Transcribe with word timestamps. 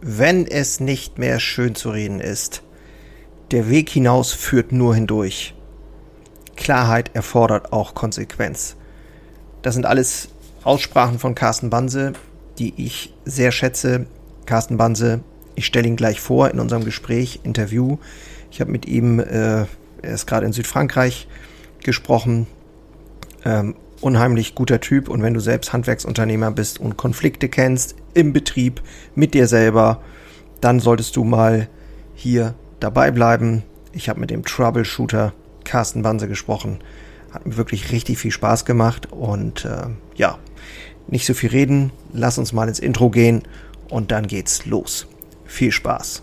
wenn 0.00 0.46
es 0.46 0.80
nicht 0.80 1.18
mehr 1.18 1.40
schön 1.40 1.74
zu 1.74 1.90
reden 1.90 2.20
ist. 2.20 2.62
Der 3.50 3.68
Weg 3.68 3.90
hinaus 3.90 4.32
führt 4.32 4.72
nur 4.72 4.94
hindurch. 4.94 5.54
Klarheit 6.56 7.10
erfordert 7.14 7.72
auch 7.72 7.94
Konsequenz. 7.94 8.76
Das 9.62 9.74
sind 9.74 9.86
alles 9.86 10.28
Aussprachen 10.62 11.18
von 11.18 11.34
Carsten 11.34 11.70
Banse, 11.70 12.12
die 12.58 12.74
ich 12.76 13.14
sehr 13.24 13.52
schätze. 13.52 14.06
Carsten 14.46 14.76
Banse, 14.76 15.20
ich 15.54 15.66
stelle 15.66 15.88
ihn 15.88 15.96
gleich 15.96 16.20
vor 16.20 16.50
in 16.50 16.60
unserem 16.60 16.84
Gespräch, 16.84 17.40
Interview. 17.42 17.98
Ich 18.50 18.60
habe 18.60 18.70
mit 18.70 18.86
ihm, 18.86 19.20
äh, 19.20 19.64
er 19.64 19.66
ist 20.02 20.26
gerade 20.26 20.46
in 20.46 20.52
Südfrankreich 20.52 21.28
gesprochen. 21.82 22.46
Ähm, 23.44 23.74
unheimlich 24.00 24.54
guter 24.54 24.80
Typ 24.80 25.08
und 25.08 25.22
wenn 25.22 25.34
du 25.34 25.40
selbst 25.40 25.72
Handwerksunternehmer 25.72 26.50
bist 26.50 26.80
und 26.80 26.96
Konflikte 26.96 27.48
kennst 27.48 27.96
im 28.14 28.32
Betrieb 28.32 28.82
mit 29.14 29.34
dir 29.34 29.46
selber, 29.46 30.02
dann 30.60 30.80
solltest 30.80 31.16
du 31.16 31.24
mal 31.24 31.68
hier 32.14 32.54
dabei 32.80 33.10
bleiben. 33.10 33.62
Ich 33.92 34.08
habe 34.08 34.20
mit 34.20 34.30
dem 34.30 34.44
Troubleshooter 34.44 35.32
Carsten 35.64 36.02
Banse 36.02 36.28
gesprochen. 36.28 36.78
Hat 37.30 37.46
mir 37.46 37.56
wirklich 37.56 37.92
richtig 37.92 38.18
viel 38.18 38.30
Spaß 38.30 38.64
gemacht 38.64 39.12
und 39.12 39.64
äh, 39.64 39.86
ja, 40.16 40.38
nicht 41.06 41.26
so 41.26 41.34
viel 41.34 41.50
reden. 41.50 41.92
Lass 42.12 42.38
uns 42.38 42.52
mal 42.52 42.68
ins 42.68 42.78
Intro 42.78 43.10
gehen 43.10 43.42
und 43.88 44.10
dann 44.10 44.26
geht's 44.26 44.66
los. 44.66 45.06
Viel 45.44 45.72
Spaß. 45.72 46.22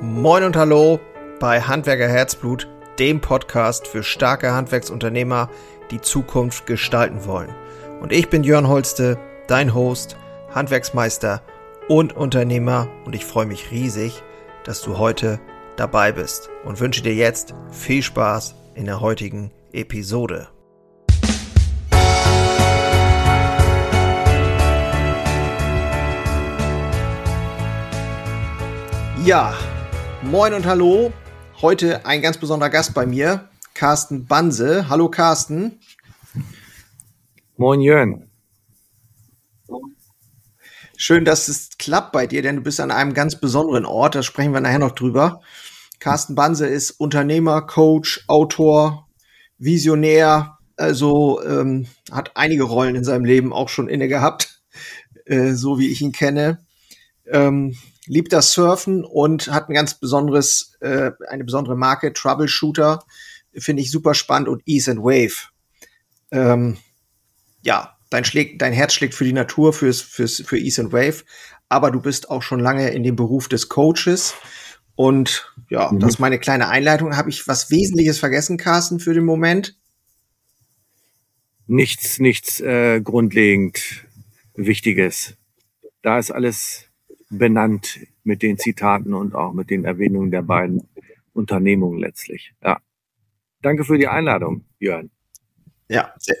Moin 0.00 0.44
und 0.44 0.56
hallo 0.56 1.00
bei 1.40 1.60
Handwerker 1.60 2.08
Herzblut 2.08 2.68
dem 2.98 3.20
Podcast 3.20 3.88
für 3.88 4.02
starke 4.02 4.52
Handwerksunternehmer, 4.52 5.50
die 5.90 6.00
Zukunft 6.00 6.66
gestalten 6.66 7.26
wollen. 7.26 7.54
Und 8.00 8.12
ich 8.12 8.28
bin 8.28 8.44
Jörn 8.44 8.68
Holste, 8.68 9.18
dein 9.46 9.74
Host, 9.74 10.16
Handwerksmeister 10.54 11.42
und 11.88 12.16
Unternehmer 12.16 12.88
und 13.04 13.14
ich 13.14 13.24
freue 13.24 13.46
mich 13.46 13.70
riesig, 13.70 14.22
dass 14.64 14.82
du 14.82 14.98
heute 14.98 15.40
dabei 15.76 16.12
bist 16.12 16.50
und 16.64 16.80
wünsche 16.80 17.02
dir 17.02 17.14
jetzt 17.14 17.54
viel 17.70 18.02
Spaß 18.02 18.54
in 18.74 18.86
der 18.86 19.00
heutigen 19.00 19.50
Episode. 19.72 20.48
Ja, 29.24 29.54
moin 30.22 30.52
und 30.52 30.66
hallo 30.66 31.12
Heute 31.64 32.04
ein 32.04 32.20
ganz 32.20 32.36
besonderer 32.36 32.68
Gast 32.68 32.92
bei 32.92 33.06
mir, 33.06 33.48
Carsten 33.72 34.26
Banse. 34.26 34.90
Hallo 34.90 35.08
Carsten. 35.08 35.80
Moin 37.56 37.80
Jörn. 37.80 38.28
Schön, 40.98 41.24
dass 41.24 41.48
es 41.48 41.70
klappt 41.78 42.12
bei 42.12 42.26
dir, 42.26 42.42
denn 42.42 42.56
du 42.56 42.62
bist 42.62 42.80
an 42.80 42.90
einem 42.90 43.14
ganz 43.14 43.40
besonderen 43.40 43.86
Ort. 43.86 44.14
Da 44.14 44.22
sprechen 44.22 44.52
wir 44.52 44.60
nachher 44.60 44.78
noch 44.78 44.92
drüber. 44.92 45.40
Carsten 46.00 46.34
Banse 46.34 46.66
ist 46.66 46.90
Unternehmer, 46.90 47.62
Coach, 47.62 48.24
Autor, 48.28 49.08
Visionär, 49.56 50.58
also 50.76 51.42
ähm, 51.44 51.86
hat 52.12 52.32
einige 52.34 52.64
Rollen 52.64 52.94
in 52.94 53.04
seinem 53.04 53.24
Leben 53.24 53.54
auch 53.54 53.70
schon 53.70 53.88
inne 53.88 54.08
gehabt, 54.08 54.60
äh, 55.24 55.52
so 55.52 55.78
wie 55.78 55.88
ich 55.88 56.02
ihn 56.02 56.12
kenne. 56.12 56.58
Ähm, 57.26 57.74
liebt 58.06 58.32
das 58.32 58.52
Surfen 58.52 59.04
und 59.04 59.48
hat 59.48 59.68
ein 59.68 59.74
ganz 59.74 59.94
besonderes, 59.94 60.76
äh, 60.80 61.12
eine 61.28 61.44
besondere 61.44 61.76
Marke, 61.76 62.12
Troubleshooter. 62.12 63.04
Finde 63.56 63.82
ich 63.82 63.90
super 63.90 64.14
spannend 64.14 64.48
und 64.48 64.62
Ease 64.66 64.90
and 64.90 65.00
Wave. 65.00 65.48
Ähm, 66.30 66.78
ja, 67.62 67.96
dein, 68.10 68.24
schlägt, 68.24 68.60
dein 68.60 68.72
Herz 68.72 68.92
schlägt 68.92 69.14
für 69.14 69.24
die 69.24 69.32
Natur, 69.32 69.72
fürs, 69.72 70.00
fürs, 70.00 70.42
für 70.44 70.58
Ease 70.58 70.80
and 70.82 70.92
Wave, 70.92 71.24
aber 71.68 71.90
du 71.90 72.00
bist 72.00 72.30
auch 72.30 72.42
schon 72.42 72.60
lange 72.60 72.90
in 72.90 73.02
dem 73.02 73.16
Beruf 73.16 73.48
des 73.48 73.68
Coaches. 73.68 74.34
Und 74.96 75.52
ja, 75.70 75.90
mhm. 75.90 76.00
das 76.00 76.14
ist 76.14 76.18
meine 76.18 76.38
kleine 76.38 76.68
Einleitung. 76.68 77.16
Habe 77.16 77.30
ich 77.30 77.48
was 77.48 77.70
Wesentliches 77.70 78.18
vergessen, 78.18 78.58
Carsten, 78.58 79.00
für 79.00 79.14
den 79.14 79.24
Moment? 79.24 79.76
Nichts, 81.66 82.18
nichts 82.18 82.60
äh, 82.60 83.00
grundlegend 83.00 84.06
Wichtiges. 84.54 85.34
Da 86.02 86.18
ist 86.18 86.30
alles 86.30 86.83
benannt 87.38 88.00
mit 88.22 88.42
den 88.42 88.58
Zitaten 88.58 89.14
und 89.14 89.34
auch 89.34 89.52
mit 89.52 89.70
den 89.70 89.84
Erwähnungen 89.84 90.30
der 90.30 90.42
beiden 90.42 90.88
Unternehmungen 91.32 91.98
letztlich. 91.98 92.54
Ja. 92.62 92.78
Danke 93.62 93.84
für 93.84 93.98
die 93.98 94.08
Einladung, 94.08 94.64
Jörn. 94.78 95.10
Ja, 95.88 96.14
sehr, 96.18 96.36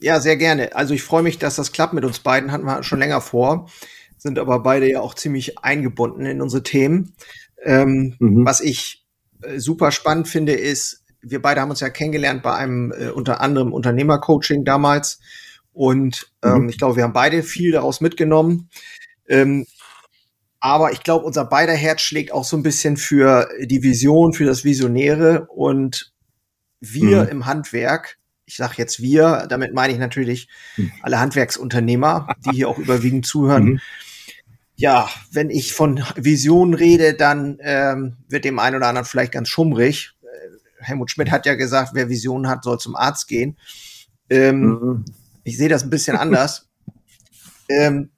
ja, 0.00 0.20
sehr 0.20 0.36
gerne. 0.36 0.74
Also 0.74 0.94
ich 0.94 1.02
freue 1.02 1.22
mich, 1.22 1.38
dass 1.38 1.56
das 1.56 1.72
klappt 1.72 1.94
mit 1.94 2.04
uns 2.04 2.20
beiden. 2.20 2.52
Hatten 2.52 2.64
wir 2.64 2.82
schon 2.82 2.98
länger 2.98 3.20
vor, 3.20 3.68
sind 4.16 4.38
aber 4.38 4.60
beide 4.60 4.90
ja 4.90 5.00
auch 5.00 5.14
ziemlich 5.14 5.58
eingebunden 5.58 6.26
in 6.26 6.40
unsere 6.40 6.62
Themen. 6.62 7.14
Ähm, 7.64 8.14
mhm. 8.18 8.44
Was 8.44 8.60
ich 8.60 9.06
äh, 9.42 9.58
super 9.58 9.90
spannend 9.90 10.28
finde, 10.28 10.52
ist, 10.52 11.04
wir 11.20 11.42
beide 11.42 11.60
haben 11.60 11.70
uns 11.70 11.80
ja 11.80 11.90
kennengelernt 11.90 12.42
bei 12.42 12.54
einem 12.54 12.92
äh, 12.92 13.10
unter 13.10 13.40
anderem 13.40 13.72
Unternehmercoaching 13.72 14.64
damals. 14.64 15.20
Und 15.72 16.32
ähm, 16.42 16.62
mhm. 16.62 16.68
ich 16.68 16.78
glaube, 16.78 16.96
wir 16.96 17.04
haben 17.04 17.12
beide 17.12 17.42
viel 17.42 17.72
daraus 17.72 18.00
mitgenommen. 18.00 18.68
Ähm, 19.28 19.66
aber 20.60 20.92
ich 20.92 21.02
glaube, 21.02 21.24
unser 21.24 21.44
beider 21.44 21.74
Herz 21.74 22.00
schlägt 22.00 22.32
auch 22.32 22.44
so 22.44 22.56
ein 22.56 22.62
bisschen 22.62 22.96
für 22.96 23.48
die 23.64 23.82
Vision, 23.82 24.32
für 24.32 24.44
das 24.44 24.64
Visionäre 24.64 25.46
und 25.46 26.12
wir 26.80 27.24
mhm. 27.24 27.28
im 27.28 27.46
Handwerk. 27.46 28.18
Ich 28.44 28.56
sage 28.56 28.74
jetzt 28.76 29.00
wir, 29.00 29.46
damit 29.48 29.74
meine 29.74 29.92
ich 29.92 29.98
natürlich 29.98 30.48
mhm. 30.76 30.92
alle 31.02 31.20
Handwerksunternehmer, 31.20 32.28
die 32.44 32.56
hier 32.56 32.68
auch 32.68 32.78
überwiegend 32.78 33.26
zuhören. 33.26 33.64
Mhm. 33.64 33.80
Ja, 34.74 35.08
wenn 35.32 35.50
ich 35.50 35.74
von 35.74 36.04
Vision 36.14 36.72
rede, 36.74 37.14
dann 37.14 37.58
ähm, 37.60 38.16
wird 38.28 38.44
dem 38.44 38.58
einen 38.60 38.76
oder 38.76 38.86
anderen 38.86 39.06
vielleicht 39.06 39.32
ganz 39.32 39.48
schummrig. 39.48 40.12
Äh, 40.22 40.84
Helmut 40.84 41.10
Schmidt 41.10 41.30
hat 41.32 41.46
ja 41.46 41.54
gesagt, 41.54 41.90
wer 41.94 42.08
Visionen 42.08 42.48
hat, 42.48 42.62
soll 42.62 42.78
zum 42.78 42.94
Arzt 42.94 43.26
gehen. 43.26 43.58
Ähm, 44.30 44.60
mhm. 44.60 45.04
Ich 45.42 45.56
sehe 45.56 45.68
das 45.68 45.82
ein 45.82 45.90
bisschen 45.90 46.16
anders. 46.16 46.68
Ähm, 47.68 48.10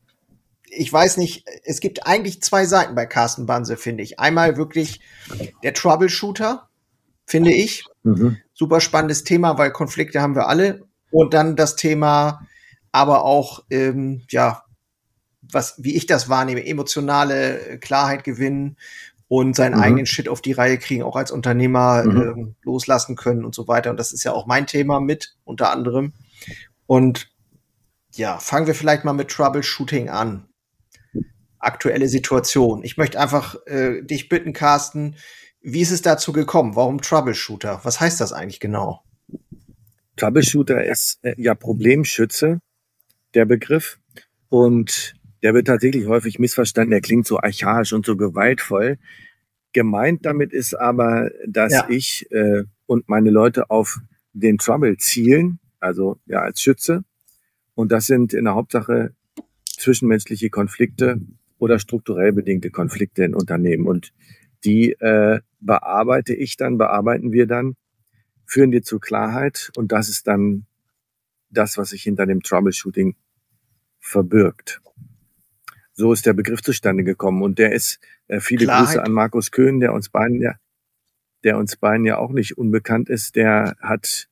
ich 0.71 0.93
weiß 0.93 1.17
nicht, 1.17 1.45
es 1.65 1.81
gibt 1.81 2.07
eigentlich 2.07 2.43
zwei 2.43 2.65
Seiten 2.65 2.95
bei 2.95 3.07
Carsten 3.07 3.47
Banse, 3.47 3.77
finde 3.77 4.03
ich. 4.03 4.19
Einmal 4.19 4.57
wirklich 4.57 5.01
der 5.63 5.75
Troubleshooter, 5.75 6.69
finde 7.27 7.53
ich. 7.53 7.85
Mhm. 8.03 8.39
Super 8.55 8.81
spannendes 8.81 9.25
Thema, 9.25 9.59
weil 9.59 9.73
Konflikte 9.73 10.23
haben 10.23 10.35
wir 10.35 10.49
alle. 10.49 10.83
Und 11.11 11.35
dann 11.35 11.57
das 11.57 11.77
Thema, 11.77 12.47
aber 12.93 13.25
auch, 13.25 13.65
ähm, 13.71 14.23
ja, 14.31 14.63
was, 15.43 15.75
wie 15.79 15.97
ich 15.97 16.07
das 16.07 16.29
wahrnehme, 16.29 16.65
emotionale 16.65 17.79
Klarheit 17.81 18.23
gewinnen 18.23 18.77
und 19.27 19.57
seinen 19.57 19.77
mhm. 19.77 19.83
eigenen 19.83 20.07
Shit 20.07 20.29
auf 20.29 20.41
die 20.41 20.53
Reihe 20.53 20.79
kriegen, 20.79 21.03
auch 21.03 21.17
als 21.17 21.33
Unternehmer 21.33 22.05
mhm. 22.05 22.21
ähm, 22.21 22.55
loslassen 22.63 23.17
können 23.17 23.45
und 23.45 23.55
so 23.55 23.67
weiter. 23.67 23.91
Und 23.91 23.97
das 23.97 24.13
ist 24.13 24.23
ja 24.23 24.33
auch 24.33 24.47
mein 24.47 24.67
Thema 24.67 25.01
mit, 25.01 25.35
unter 25.45 25.71
anderem. 25.73 26.13
Und 26.87 27.29
ja, 28.13 28.39
fangen 28.39 28.67
wir 28.67 28.75
vielleicht 28.75 29.05
mal 29.05 29.13
mit 29.13 29.31
Troubleshooting 29.31 30.09
an 30.09 30.50
aktuelle 31.61 32.09
Situation. 32.09 32.83
Ich 32.83 32.97
möchte 32.97 33.21
einfach 33.21 33.57
äh, 33.67 34.03
dich 34.03 34.29
bitten, 34.29 34.53
Carsten, 34.53 35.17
wie 35.63 35.83
ist 35.83 35.91
es 35.91 36.03
dazu 36.03 36.33
gekommen? 36.33 36.75
Warum 36.75 37.01
Troubleshooter? 37.01 37.81
Was 37.85 38.01
heißt 38.01 38.21
das 38.21 38.33
eigentlich 38.33 38.61
genau? 38.61 39.03
Troubleshooter 40.17 40.85
ist 40.85 41.19
äh, 41.23 41.35
ja 41.37 41.55
Problemschütze, 41.55 42.61
der 43.35 43.45
Begriff. 43.45 43.99
Und 44.49 45.15
der 45.43 45.55
wird 45.55 45.67
tatsächlich 45.67 46.07
häufig 46.07 46.39
missverstanden. 46.39 46.91
Der 46.91 47.01
klingt 47.01 47.27
so 47.27 47.39
archaisch 47.39 47.93
und 47.93 48.05
so 48.05 48.17
gewaltvoll. 48.17 48.99
Gemeint 49.73 50.27
damit 50.27 50.53
ist 50.53 50.75
aber, 50.75 51.31
dass 51.47 51.73
ja. 51.73 51.87
ich 51.89 52.31
äh, 52.33 52.65
und 52.87 53.09
meine 53.09 53.31
Leute 53.31 53.71
auf 53.71 54.01
den 54.33 54.59
Trouble 54.59 54.97
zielen, 54.97 55.61
also 55.79 56.19
ja 56.27 56.41
als 56.41 56.61
Schütze. 56.61 57.05
Und 57.75 57.93
das 57.93 58.07
sind 58.07 58.35
in 58.35 58.45
der 58.45 58.55
Hauptsache 58.55 59.15
zwischenmenschliche 59.65 60.51
Konflikte 60.51 61.21
oder 61.61 61.79
strukturell 61.79 62.33
bedingte 62.33 62.71
Konflikte 62.71 63.23
in 63.23 63.35
Unternehmen. 63.35 63.87
Und 63.87 64.13
die 64.65 64.93
äh, 64.93 65.41
bearbeite 65.61 66.35
ich 66.35 66.57
dann, 66.57 66.79
bearbeiten 66.79 67.33
wir 67.33 67.47
dann, 67.47 67.77
führen 68.47 68.71
die 68.71 68.83
zur 68.83 69.01
Klarheit 69.01 69.71
und 69.77 69.93
das 69.93 70.09
ist 70.09 70.27
dann 70.27 70.67
das, 71.51 71.79
was 71.79 71.91
sich 71.91 72.03
hinter 72.03 72.27
dem 72.27 72.43
Troubleshooting 72.43 73.15
verbirgt. 74.01 74.81
So 75.93 76.13
ist 76.13 76.25
der 76.25 76.33
Begriff 76.33 76.63
zustande 76.63 77.05
gekommen 77.05 77.43
und 77.43 77.59
der 77.59 77.73
ist 77.73 78.01
äh, 78.29 78.41
viele 78.41 78.65
Klarheit. 78.65 78.87
Grüße 78.87 79.03
an 79.05 79.13
Markus 79.13 79.51
Köhn, 79.51 79.81
der 79.81 79.93
uns 79.93 80.09
beiden 80.09 80.41
ja, 80.41 80.55
der 81.45 81.59
uns 81.59 81.77
beiden 81.77 82.07
ja 82.07 82.17
auch 82.17 82.31
nicht 82.31 82.57
unbekannt 82.57 83.11
ist. 83.11 83.37
Der 83.37 83.77
hat 83.81 84.29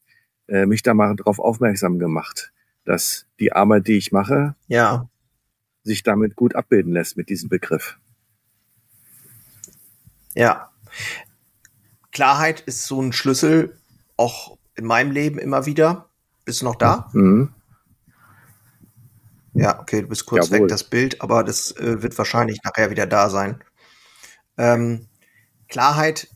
äh, 0.47 0.65
mich 0.65 0.83
da 0.83 0.95
mal 0.95 1.15
darauf 1.15 1.39
aufmerksam 1.39 1.99
gemacht, 1.99 2.53
dass 2.85 3.27
die 3.39 3.53
Arbeit, 3.53 3.87
die 3.87 3.99
ich 3.99 4.13
mache, 4.13 4.55
ja 4.67 5.09
sich 5.89 6.05
damit 6.05 6.37
gut 6.37 6.55
abbilden 6.55 6.93
lässt 6.93 7.17
mit 7.17 7.29
diesem 7.29 7.49
Begriff. 7.49 7.99
Ja. 10.35 10.71
Klarheit 12.13 12.61
ist 12.61 12.85
so 12.85 13.03
ein 13.03 13.13
Schlüssel, 13.13 13.77
auch 14.17 14.57
in 14.77 14.85
meinem 14.85 15.11
Leben 15.11 15.39
immer 15.39 15.67
wieder. 15.67 16.09
Bist 16.45 16.61
du 16.61 16.67
noch 16.67 16.77
da? 16.77 17.11
Mhm. 17.13 17.53
Ja, 19.55 19.81
okay, 19.81 20.03
du 20.03 20.09
bist 20.09 20.27
kurz 20.27 20.47
Jawohl. 20.47 20.61
weg, 20.61 20.69
das 20.69 20.85
Bild, 20.85 21.21
aber 21.21 21.43
das 21.43 21.73
äh, 21.77 22.01
wird 22.03 22.17
wahrscheinlich 22.17 22.61
nachher 22.63 22.91
wieder 22.91 23.07
da 23.07 23.29
sein. 23.29 23.63
Ähm, 24.57 25.09
Klarheit 25.69 26.29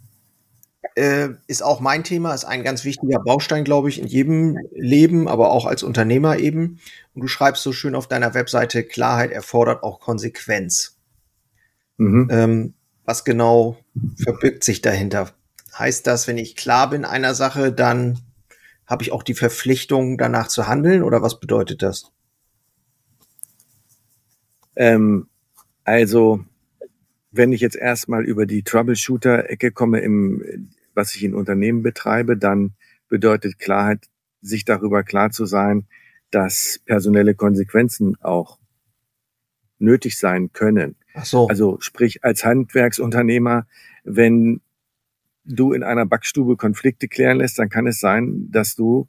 äh, 0.95 1.29
ist 1.47 1.63
auch 1.63 1.81
mein 1.81 2.05
Thema, 2.05 2.35
ist 2.35 2.45
ein 2.45 2.65
ganz 2.65 2.85
wichtiger 2.85 3.21
Baustein, 3.21 3.65
glaube 3.65 3.89
ich, 3.89 4.01
in 4.01 4.07
jedem 4.07 4.59
Leben, 4.73 5.29
aber 5.29 5.51
auch 5.51 5.67
als 5.67 5.83
Unternehmer 5.83 6.39
eben. 6.39 6.81
Und 7.15 7.23
du 7.23 7.29
schreibst 7.29 7.63
so 7.63 7.73
schön 7.73 7.95
auf 7.95 8.09
deiner 8.09 8.35
Webseite, 8.35 8.85
Klarheit 8.85 9.31
erfordert 9.31 9.83
auch 9.83 10.01
Konsequenz. 10.01 10.97
Mhm. 11.97 12.29
Ähm, 12.31 12.75
was 13.05 13.25
genau 13.25 13.77
verbirgt 14.23 14.65
sich 14.65 14.83
dahinter? 14.83 15.31
Heißt 15.79 16.07
das, 16.07 16.27
wenn 16.27 16.39
ich 16.39 16.57
klar 16.57 16.91
bin 16.91 17.05
einer 17.05 17.35
Sache, 17.35 17.73
dann 17.73 18.19
habe 18.87 19.03
ich 19.03 19.13
auch 19.13 19.23
die 19.23 19.35
Verpflichtung, 19.35 20.19
danach 20.19 20.49
zu 20.49 20.67
handeln 20.67 21.03
oder 21.03 21.23
was 21.23 21.41
bedeutet 21.41 21.83
das? 21.83 22.13
Ähm, 24.77 25.29
also, 25.85 26.45
wenn 27.33 27.53
ich 27.53 27.61
jetzt 27.61 27.77
erstmal 27.77 28.25
über 28.25 28.47
die 28.47 28.63
Troubleshooter-Ecke 28.63 29.73
komme, 29.73 30.01
im, 30.01 30.69
was 30.95 31.15
ich 31.15 31.25
in 31.25 31.35
Unternehmen 31.35 31.83
betreibe, 31.83 32.37
dann 32.37 32.75
bedeutet 33.09 33.59
Klarheit, 33.59 34.09
sich 34.43 34.65
darüber 34.65 35.03
klar 35.03 35.31
zu 35.31 35.47
sein, 35.47 35.87
dass 36.31 36.81
personelle 36.85 37.35
Konsequenzen 37.35 38.17
auch 38.21 38.59
nötig 39.79 40.19
sein 40.19 40.53
können. 40.53 40.97
Ach 41.15 41.25
so. 41.25 41.49
Also 41.49 41.79
sprich 41.81 42.25
als 42.25 42.45
Handwerksunternehmer, 42.45 43.67
wenn 44.05 44.61
du 45.45 45.73
in 45.73 45.83
einer 45.83 46.07
Backstube 46.07 46.57
Konflikte 46.57 47.09
klären 47.09 47.39
lässt, 47.39 47.59
dann 47.59 47.69
kann 47.69 47.87
es 47.87 48.01
sein, 48.01 48.49
dass 48.51 48.75
du 48.75 49.09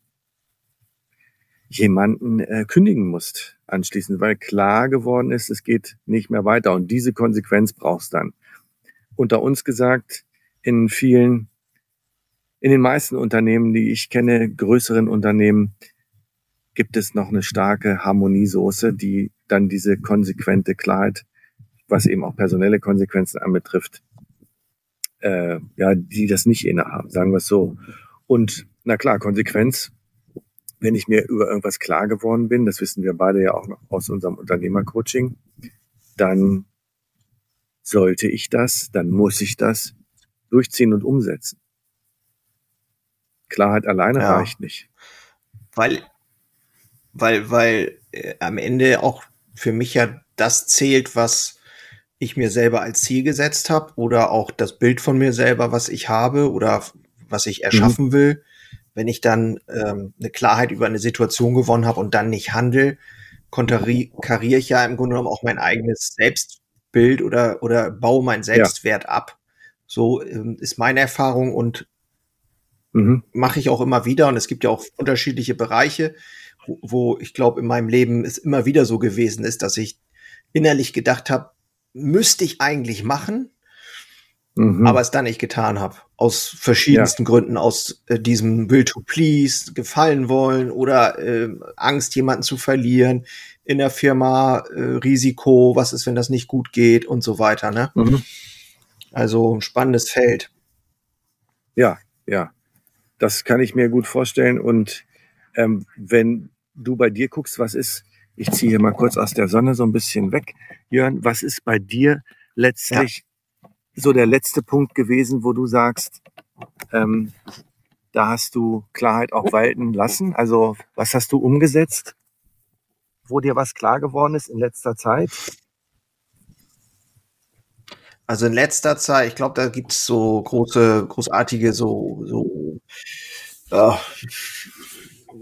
jemanden 1.78 2.40
äh, 2.40 2.66
kündigen 2.68 3.08
musst 3.08 3.58
anschließend, 3.68 4.20
weil 4.20 4.36
klar 4.36 4.90
geworden 4.90 5.32
ist, 5.32 5.50
es 5.50 5.64
geht 5.64 5.98
nicht 6.06 6.30
mehr 6.30 6.46
weiter 6.46 6.74
und 6.74 6.92
diese 6.92 7.14
Konsequenz 7.14 7.74
brauchst 7.74 8.14
dann. 8.14 8.34
Unter 9.16 9.42
uns 9.42 9.64
gesagt, 9.64 10.26
in 10.62 10.90
vielen, 10.90 11.50
in 12.60 12.72
den 12.72 12.82
meisten 12.82 13.16
Unternehmen, 13.16 13.74
die 13.74 13.92
ich 13.92 14.10
kenne, 14.10 14.50
größeren 14.50 15.08
Unternehmen, 15.08 15.76
gibt 16.76 16.98
es 16.98 17.14
noch 17.14 17.30
eine 17.30 17.44
starke 17.44 18.00
Harmoniesoße, 18.00 18.94
die 18.94 19.32
dann 19.48 19.70
diese 19.70 19.98
konsequente 19.98 20.76
Klarheit, 20.76 21.26
was 21.88 22.06
eben 22.06 22.24
auch 22.24 22.36
personelle 22.36 22.80
Konsequenzen 22.80 23.40
anbetrifft, 23.40 24.04
äh, 25.20 25.60
ja, 25.76 25.96
die 25.96 26.28
das 26.28 26.46
nicht 26.46 26.66
innehaben, 26.66 27.10
sagen 27.10 27.32
wir 27.32 27.38
es 27.38 27.46
so. 27.46 27.78
Und 28.26 28.68
na 28.84 28.98
klar, 28.98 29.20
Konsequenz, 29.20 29.92
wenn 30.84 30.96
ich 30.96 31.08
mir 31.08 31.26
über 31.30 31.48
irgendwas 31.48 31.80
klar 31.80 32.10
geworden 32.10 32.50
bin, 32.50 32.66
das 32.66 32.82
wissen 32.82 33.04
wir 33.04 33.14
beide 33.14 33.42
ja 33.42 33.54
auch 33.54 33.68
noch 33.68 33.80
aus 33.90 34.10
unserem 34.10 34.36
Unternehmercoaching, 34.36 35.38
dann 36.18 36.66
sollte 37.82 38.28
ich 38.28 38.50
das, 38.50 38.92
dann 38.92 39.10
muss 39.10 39.40
ich 39.40 39.56
das 39.56 39.96
durchziehen 40.50 40.94
und 40.94 41.06
umsetzen. 41.06 41.58
Klarheit 43.48 43.88
alleine 43.88 44.20
ja. 44.20 44.36
reicht 44.36 44.60
nicht. 44.60 44.90
Weil, 45.74 46.04
weil, 47.14 47.50
weil 47.50 48.00
äh, 48.12 48.36
am 48.40 48.58
Ende 48.58 49.02
auch 49.02 49.24
für 49.56 49.72
mich 49.72 49.94
ja 49.94 50.22
das 50.36 50.68
zählt, 50.68 51.16
was 51.16 51.60
ich 52.20 52.36
mir 52.36 52.52
selber 52.52 52.82
als 52.82 53.02
Ziel 53.04 53.24
gesetzt 53.24 53.70
habe 53.70 53.94
oder 53.96 54.32
auch 54.32 54.52
das 54.52 54.78
Bild 54.80 55.00
von 55.00 55.18
mir 55.18 55.32
selber, 55.32 55.72
was 55.72 55.88
ich 55.88 56.10
habe 56.10 56.52
oder 56.52 56.84
was 57.30 57.46
ich 57.46 57.64
erschaffen 57.64 58.08
mhm. 58.08 58.12
will. 58.12 58.44
Wenn 58.94 59.08
ich 59.08 59.22
dann 59.22 59.60
ähm, 59.68 60.14
eine 60.20 60.30
Klarheit 60.30 60.72
über 60.72 60.86
eine 60.86 61.00
Situation 61.00 61.54
gewonnen 61.54 61.86
habe 61.86 62.00
und 62.00 62.14
dann 62.14 62.30
nicht 62.30 62.54
handel, 62.54 62.98
konterkariere 63.50 64.60
ich 64.60 64.70
ja 64.70 64.84
im 64.86 64.98
Grunde 64.98 65.14
genommen 65.14 65.28
auch 65.28 65.44
mein 65.44 65.60
eigenes 65.60 66.16
Selbstbild 66.16 67.22
oder, 67.22 67.62
oder 67.62 67.92
baue 67.92 68.24
meinen 68.24 68.44
Selbstwert 68.44 69.04
ja. 69.04 69.10
ab. 69.10 69.38
So 69.86 70.24
ähm, 70.24 70.58
ist 70.60 70.78
meine 70.78 71.02
Erfahrung 71.02 71.54
und 71.54 71.88
mhm. 72.94 73.24
mache 73.32 73.60
ich 73.60 73.70
auch 73.70 73.82
immer 73.82 74.06
wieder. 74.06 74.28
Und 74.28 74.38
es 74.38 74.48
gibt 74.48 74.64
ja 74.64 74.70
auch 74.70 74.84
unterschiedliche 74.96 75.56
Bereiche, 75.56 76.16
wo, 76.66 76.80
wo 76.82 77.20
ich 77.20 77.34
glaube, 77.34 77.60
in 77.60 77.68
meinem 77.68 77.90
Leben 77.90 78.26
es 78.26 78.38
immer 78.38 78.66
wieder 78.66 78.86
so 78.86 79.00
gewesen 79.00 79.46
ist, 79.46 79.62
dass 79.62 79.78
ich 79.78 80.00
innerlich 80.52 80.94
gedacht 80.94 81.30
habe, 81.30 81.52
müsste 81.94 82.44
ich 82.44 82.62
eigentlich 82.62 83.04
machen, 83.04 83.52
mhm. 84.56 84.86
aber 84.86 85.02
es 85.02 85.12
dann 85.12 85.26
nicht 85.26 85.40
getan 85.40 85.80
habe. 85.80 85.96
Aus 86.18 86.56
verschiedensten 86.58 87.24
ja. 87.24 87.28
Gründen, 87.28 87.58
aus 87.58 88.04
äh, 88.08 88.20
diesem 88.20 88.70
Will 88.70 88.86
to 88.86 89.02
Please, 89.02 89.74
gefallen 89.74 90.30
wollen 90.30 90.72
oder 90.72 91.20
äh, 91.20 91.50
Angst, 91.76 92.16
jemanden 92.16 92.44
zu 92.44 92.58
verlieren, 92.58 93.26
in 93.66 93.78
der 93.78 93.90
Firma 93.90 94.64
äh, 94.76 94.82
Risiko, 94.82 95.76
was 95.76 95.94
ist, 95.94 96.06
wenn 96.06 96.16
das 96.16 96.30
nicht 96.30 96.48
gut 96.48 96.74
geht 96.74 97.06
und 97.06 97.24
so 97.24 97.40
weiter. 97.40 97.72
Ne? 97.72 97.92
Mhm. 97.96 98.24
Also 99.12 99.56
ein 99.56 99.62
spannendes 99.62 100.10
Feld. 100.10 100.52
Ja, 101.76 101.98
ja. 102.26 102.52
Das 103.20 103.44
kann 103.44 103.62
ich 103.62 103.74
mir 103.74 103.90
gut 103.90 104.06
vorstellen. 104.06 104.60
Und 104.60 105.06
ähm, 105.56 105.86
wenn 105.96 106.50
du 106.76 106.96
bei 106.96 107.10
dir 107.10 107.30
guckst, 107.30 107.58
was 107.60 107.74
ist 107.74 108.04
ich 108.36 108.52
ziehe 108.52 108.72
hier 108.72 108.82
mal 108.82 108.94
kurz 108.94 109.18
aus 109.18 109.34
der 109.34 109.48
Sonne 109.48 109.76
so 109.76 109.84
ein 109.84 109.92
bisschen 109.92 110.32
weg. 110.32 110.56
Jörn, 110.90 111.24
was 111.24 111.44
ist 111.44 111.64
bei 111.64 111.80
dir 111.80 112.24
letztlich 112.56 113.18
ja. 113.18 113.24
So 113.96 114.14
der 114.14 114.26
letzte 114.26 114.64
Punkt 114.64 114.96
gewesen, 114.96 115.44
wo 115.44 115.54
du 115.54 115.68
sagst, 115.68 116.22
ähm, 116.92 117.34
da 118.12 118.28
hast 118.30 118.56
du 118.56 118.84
Klarheit 118.94 119.34
auch 119.34 119.52
walten 119.52 119.94
lassen? 119.94 120.36
Also 120.36 120.76
was 120.96 121.14
hast 121.14 121.32
du 121.32 121.38
umgesetzt, 121.38 122.16
wo 123.28 123.40
dir 123.40 123.56
was 123.56 123.74
klar 123.74 124.00
geworden 124.00 124.36
ist 124.36 124.50
in 124.50 124.60
letzter 124.60 124.96
Zeit? 124.96 125.32
Also 128.26 128.46
in 128.46 128.54
letzter 128.54 128.98
Zeit, 128.98 129.28
ich 129.28 129.36
glaube, 129.36 129.56
da 129.56 129.68
gibt 129.68 129.92
es 129.92 130.06
so 130.06 130.42
große, 130.42 131.08
großartige, 131.10 131.74
so, 131.74 132.24
so 132.26 132.80
äh, 133.72 133.92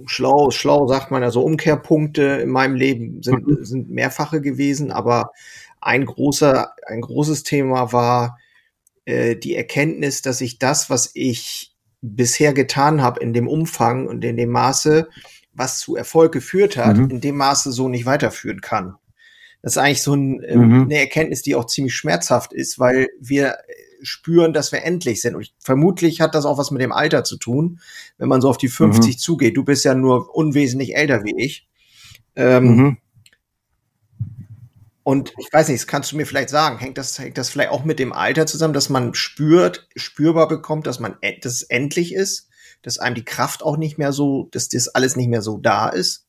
schlau, 0.06 0.50
schlau 0.50 0.88
sagt 0.88 1.12
man, 1.12 1.24
also 1.24 1.44
Umkehrpunkte 1.44 2.24
in 2.24 2.50
meinem 2.50 2.75
Leben 2.75 3.21
sind, 3.21 3.45
mhm. 3.45 3.63
sind 3.63 3.89
mehrfache 3.89 4.42
gewesen, 4.42 4.92
aber 4.92 5.31
ein 5.81 6.06
großer, 6.06 6.74
ein 6.86 7.01
großes 7.01 7.44
Thema 7.44 7.92
war 7.92 8.38
äh, 9.06 9.36
die 9.36 9.56
Erkenntnis, 9.56 10.22
dass 10.22 10.42
ich 10.42 10.60
das, 10.60 10.89
was 10.89 11.12
ich 11.13 11.75
bisher 12.01 12.54
getan 12.54 13.01
habe, 13.01 13.19
in 13.19 13.33
dem 13.33 13.48
Umfang 13.48 14.07
und 14.07 14.24
in 14.24 14.38
dem 14.38 14.50
Maße, 14.50 15.10
was 15.54 15.80
zu 15.80 15.95
Erfolg 15.95 16.31
geführt 16.31 16.78
hat, 16.78 16.98
mhm. 16.98 17.10
in 17.10 17.22
dem 17.22 17.38
Maße 17.38 17.72
so 17.72 17.89
nicht 17.89 18.06
weiterführen 18.06 18.62
kann. 18.62 18.95
Das 19.62 19.74
ist 19.74 19.78
eigentlich 19.78 20.01
so 20.01 20.13
ein, 20.13 20.42
äh, 20.42 20.56
mhm. 20.56 20.83
eine 20.83 21.00
Erkenntnis, 21.00 21.42
die 21.42 21.56
auch 21.56 21.66
ziemlich 21.66 21.95
schmerzhaft 21.95 22.54
ist, 22.54 22.80
weil 22.80 23.09
wir 23.19 23.57
spüren, 24.02 24.54
dass 24.54 24.71
wir 24.71 24.83
endlich 24.83 25.21
sind. 25.21 25.35
Und 25.35 25.42
ich, 25.42 25.54
vermutlich 25.59 26.21
hat 26.21 26.33
das 26.33 26.45
auch 26.45 26.57
was 26.57 26.71
mit 26.71 26.81
dem 26.81 26.92
Alter 26.92 27.23
zu 27.23 27.38
tun, 27.38 27.80
wenn 28.18 28.30
man 28.30 28.42
so 28.42 28.50
auf 28.50 28.57
die 28.57 28.69
50 28.69 29.16
mhm. 29.16 29.19
zugeht. 29.19 29.57
Du 29.57 29.64
bist 29.64 29.85
ja 29.85 29.94
nur 29.94 30.35
unwesentlich 30.35 30.95
älter 30.95 31.23
wie 31.23 31.35
ich. 31.38 31.68
Ähm, 32.35 32.64
mhm. 32.64 32.97
Und 35.04 35.34
ich 35.40 35.52
weiß 35.52 35.70
nicht, 35.70 35.81
das 35.81 35.88
kannst 35.88 36.12
du 36.12 36.18
mir 36.18 36.26
vielleicht 36.26 36.50
sagen, 36.50 36.78
hängt 36.78 36.98
das, 36.98 37.18
hängt 37.18 37.38
das 37.38 37.50
vielleicht 37.50 37.72
auch 37.72 37.84
mit 37.84 37.98
dem 37.98 38.14
Alter 38.14 38.46
zusammen, 38.46 38.74
dass 38.74 38.90
man 38.90 39.14
spürt, 39.14 39.88
spürbar 39.96 40.48
bekommt, 40.48 40.86
dass 40.86 41.00
man, 41.00 41.18
dass 41.42 41.54
es 41.54 41.64
endlich 41.64 42.14
ist, 42.14 42.50
dass 42.84 43.00
einem 43.00 43.16
die 43.16 43.26
Kraft 43.26 43.64
auch 43.64 43.78
nicht 43.78 43.98
mehr 43.98 44.12
so, 44.12 44.48
dass 44.52 44.70
das 44.70 44.88
alles 44.90 45.16
nicht 45.16 45.30
mehr 45.30 45.42
so 45.42 45.58
da 45.58 45.90
ist? 45.90 46.28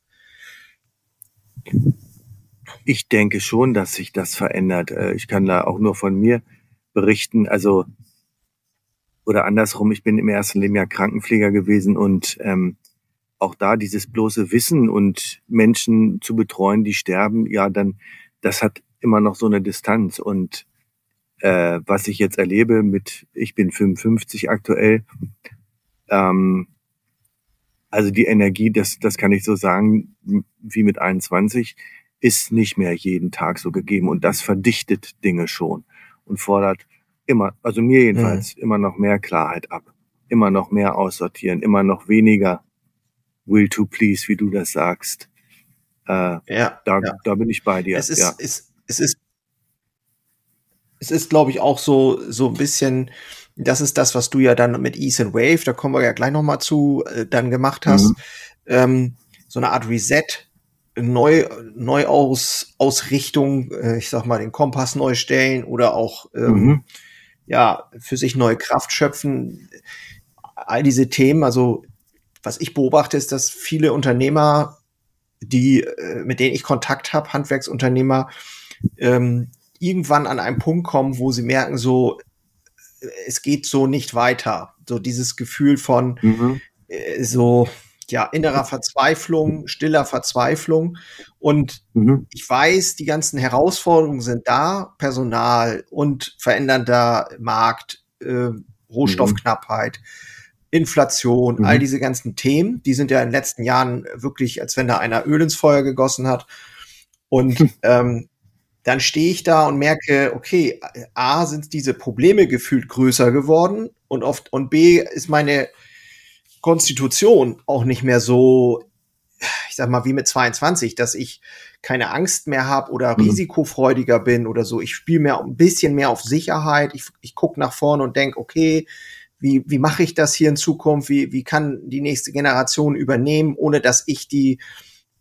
Ich 2.84 3.08
denke 3.08 3.40
schon, 3.40 3.74
dass 3.74 3.94
sich 3.94 4.12
das 4.12 4.34
verändert. 4.34 4.90
Äh, 4.90 5.12
ich 5.14 5.28
kann 5.28 5.44
da 5.44 5.64
auch 5.64 5.78
nur 5.78 5.94
von 5.94 6.14
mir 6.14 6.42
berichten. 6.94 7.48
Also 7.48 7.84
oder 9.24 9.44
andersrum, 9.44 9.92
ich 9.92 10.02
bin 10.02 10.18
im 10.18 10.28
ersten 10.28 10.60
Leben 10.60 10.74
ja 10.74 10.86
Krankenpfleger 10.86 11.52
gewesen 11.52 11.96
und 11.96 12.38
ähm, 12.40 12.76
auch 13.38 13.54
da 13.54 13.76
dieses 13.76 14.10
bloße 14.10 14.52
Wissen 14.52 14.88
und 14.88 15.42
Menschen 15.48 16.20
zu 16.20 16.34
betreuen, 16.36 16.84
die 16.84 16.94
sterben, 16.94 17.46
ja, 17.46 17.68
dann 17.70 17.98
das 18.42 18.62
hat 18.62 18.82
immer 19.00 19.20
noch 19.20 19.34
so 19.34 19.46
eine 19.46 19.62
Distanz. 19.62 20.18
Und 20.18 20.66
äh, 21.38 21.80
was 21.86 22.06
ich 22.08 22.18
jetzt 22.18 22.38
erlebe 22.38 22.82
mit, 22.82 23.26
ich 23.32 23.54
bin 23.54 23.70
55 23.70 24.50
aktuell, 24.50 25.04
ähm, 26.10 26.68
also 27.90 28.10
die 28.10 28.24
Energie, 28.24 28.70
das, 28.70 28.98
das 28.98 29.16
kann 29.16 29.32
ich 29.32 29.44
so 29.44 29.56
sagen, 29.56 30.16
wie 30.60 30.82
mit 30.82 30.98
21, 30.98 31.76
ist 32.20 32.52
nicht 32.52 32.78
mehr 32.78 32.94
jeden 32.94 33.30
Tag 33.30 33.58
so 33.58 33.70
gegeben. 33.70 34.08
Und 34.08 34.24
das 34.24 34.40
verdichtet 34.42 35.22
Dinge 35.24 35.48
schon 35.48 35.84
und 36.24 36.38
fordert 36.38 36.86
immer, 37.26 37.54
also 37.62 37.82
mir 37.82 38.02
jedenfalls, 38.02 38.56
mhm. 38.56 38.62
immer 38.62 38.78
noch 38.78 38.96
mehr 38.96 39.18
Klarheit 39.18 39.70
ab. 39.70 39.94
Immer 40.28 40.50
noch 40.50 40.70
mehr 40.70 40.96
aussortieren, 40.96 41.60
immer 41.60 41.82
noch 41.82 42.08
weniger 42.08 42.64
will 43.44 43.68
to 43.68 43.84
please, 43.84 44.28
wie 44.28 44.36
du 44.36 44.48
das 44.48 44.72
sagst. 44.72 45.28
Äh, 46.06 46.38
ja, 46.48 46.80
da, 46.84 47.00
ja. 47.04 47.16
da 47.24 47.34
bin 47.34 47.48
ich 47.50 47.64
bei 47.64 47.82
dir. 47.82 47.98
Es 47.98 48.10
ist, 48.10 48.18
ja. 48.18 48.34
es, 48.38 48.72
es 48.86 49.00
ist, 49.00 49.16
es 50.98 51.10
ist, 51.10 51.30
glaube 51.30 51.50
ich, 51.50 51.60
auch 51.60 51.78
so, 51.78 52.20
so 52.30 52.48
ein 52.48 52.54
bisschen, 52.54 53.10
das 53.56 53.80
ist 53.80 53.98
das, 53.98 54.14
was 54.14 54.30
du 54.30 54.38
ja 54.38 54.54
dann 54.54 54.80
mit 54.80 54.96
and 54.96 55.34
Wave, 55.34 55.64
da 55.64 55.72
kommen 55.72 55.94
wir 55.94 56.02
ja 56.02 56.12
gleich 56.12 56.32
nochmal 56.32 56.60
zu, 56.60 57.04
äh, 57.12 57.26
dann 57.26 57.50
gemacht 57.50 57.86
hast. 57.86 58.04
Mhm. 58.04 58.16
Ähm, 58.66 59.16
so 59.48 59.58
eine 59.58 59.70
Art 59.70 59.88
Reset 59.88 60.24
Neu, 60.94 61.48
Neuausrichtung, 61.74 63.70
äh, 63.72 63.96
ich 63.96 64.10
sag 64.10 64.26
mal, 64.26 64.38
den 64.38 64.52
Kompass 64.52 64.94
neu 64.94 65.14
stellen 65.14 65.64
oder 65.64 65.94
auch 65.94 66.26
ähm, 66.34 66.52
mhm. 66.52 66.84
ja, 67.46 67.90
für 67.98 68.18
sich 68.18 68.36
neue 68.36 68.56
Kraft 68.56 68.92
schöpfen. 68.92 69.70
All 70.54 70.82
diese 70.82 71.08
Themen, 71.08 71.44
also 71.44 71.84
was 72.42 72.60
ich 72.60 72.74
beobachte, 72.74 73.16
ist, 73.16 73.32
dass 73.32 73.48
viele 73.48 73.94
Unternehmer, 73.94 74.81
die, 75.42 75.82
äh, 75.82 76.24
mit 76.24 76.40
denen 76.40 76.54
ich 76.54 76.62
Kontakt 76.62 77.12
habe, 77.12 77.32
Handwerksunternehmer, 77.32 78.30
ähm, 78.98 79.48
irgendwann 79.78 80.26
an 80.26 80.38
einen 80.38 80.58
Punkt 80.58 80.86
kommen, 80.86 81.18
wo 81.18 81.32
sie 81.32 81.42
merken, 81.42 81.76
so, 81.76 82.20
es 83.26 83.42
geht 83.42 83.66
so 83.66 83.86
nicht 83.86 84.14
weiter. 84.14 84.74
So 84.88 84.98
dieses 84.98 85.36
Gefühl 85.36 85.76
von 85.76 86.18
mhm. 86.22 86.60
äh, 86.88 87.22
so, 87.24 87.68
ja, 88.08 88.24
innerer 88.26 88.64
Verzweiflung, 88.64 89.66
stiller 89.66 90.04
Verzweiflung. 90.04 90.98
Und 91.38 91.82
mhm. 91.94 92.26
ich 92.32 92.48
weiß, 92.48 92.96
die 92.96 93.04
ganzen 93.04 93.38
Herausforderungen 93.38 94.20
sind 94.20 94.46
da, 94.46 94.94
Personal 94.98 95.84
und 95.90 96.36
verändernder 96.38 97.28
Markt, 97.38 98.04
äh, 98.20 98.50
Rohstoffknappheit, 98.90 100.00
Inflation, 100.72 101.56
mhm. 101.58 101.64
all 101.66 101.78
diese 101.78 102.00
ganzen 102.00 102.34
Themen, 102.34 102.82
die 102.82 102.94
sind 102.94 103.10
ja 103.10 103.20
in 103.20 103.28
den 103.28 103.32
letzten 103.32 103.62
Jahren 103.62 104.06
wirklich, 104.14 104.62
als 104.62 104.76
wenn 104.76 104.88
da 104.88 104.98
einer 104.98 105.26
Öl 105.26 105.42
ins 105.42 105.54
Feuer 105.54 105.82
gegossen 105.82 106.26
hat. 106.26 106.46
Und 107.28 107.76
ähm, 107.82 108.28
dann 108.82 108.98
stehe 108.98 109.30
ich 109.30 109.42
da 109.42 109.68
und 109.68 109.76
merke, 109.76 110.32
okay, 110.34 110.80
A, 111.14 111.44
sind 111.44 111.72
diese 111.74 111.92
Probleme 111.92 112.46
gefühlt 112.46 112.88
größer 112.88 113.30
geworden 113.30 113.90
und 114.08 114.24
oft, 114.24 114.50
und 114.50 114.70
B, 114.70 114.98
ist 114.98 115.28
meine 115.28 115.68
Konstitution 116.62 117.60
auch 117.66 117.84
nicht 117.84 118.02
mehr 118.02 118.20
so, 118.20 118.82
ich 119.68 119.76
sag 119.76 119.90
mal, 119.90 120.06
wie 120.06 120.14
mit 120.14 120.26
22, 120.26 120.94
dass 120.94 121.14
ich 121.14 121.42
keine 121.82 122.10
Angst 122.10 122.46
mehr 122.46 122.66
habe 122.66 122.92
oder 122.92 123.18
mhm. 123.18 123.24
risikofreudiger 123.24 124.20
bin 124.20 124.46
oder 124.46 124.64
so. 124.64 124.80
Ich 124.80 124.94
spiele 124.94 125.20
mehr 125.20 125.38
ein 125.38 125.56
bisschen 125.56 125.94
mehr 125.94 126.08
auf 126.08 126.22
Sicherheit. 126.22 126.92
Ich, 126.94 127.04
ich 127.20 127.34
gucke 127.34 127.60
nach 127.60 127.74
vorne 127.74 128.04
und 128.04 128.16
denke, 128.16 128.38
okay, 128.38 128.86
wie, 129.42 129.64
wie 129.66 129.78
mache 129.78 130.04
ich 130.04 130.14
das 130.14 130.34
hier 130.34 130.48
in 130.48 130.56
Zukunft? 130.56 131.08
Wie, 131.08 131.32
wie 131.32 131.42
kann 131.42 131.80
die 131.82 132.00
nächste 132.00 132.30
Generation 132.30 132.94
übernehmen, 132.94 133.56
ohne 133.56 133.80
dass 133.80 134.04
ich 134.06 134.28
die, 134.28 134.60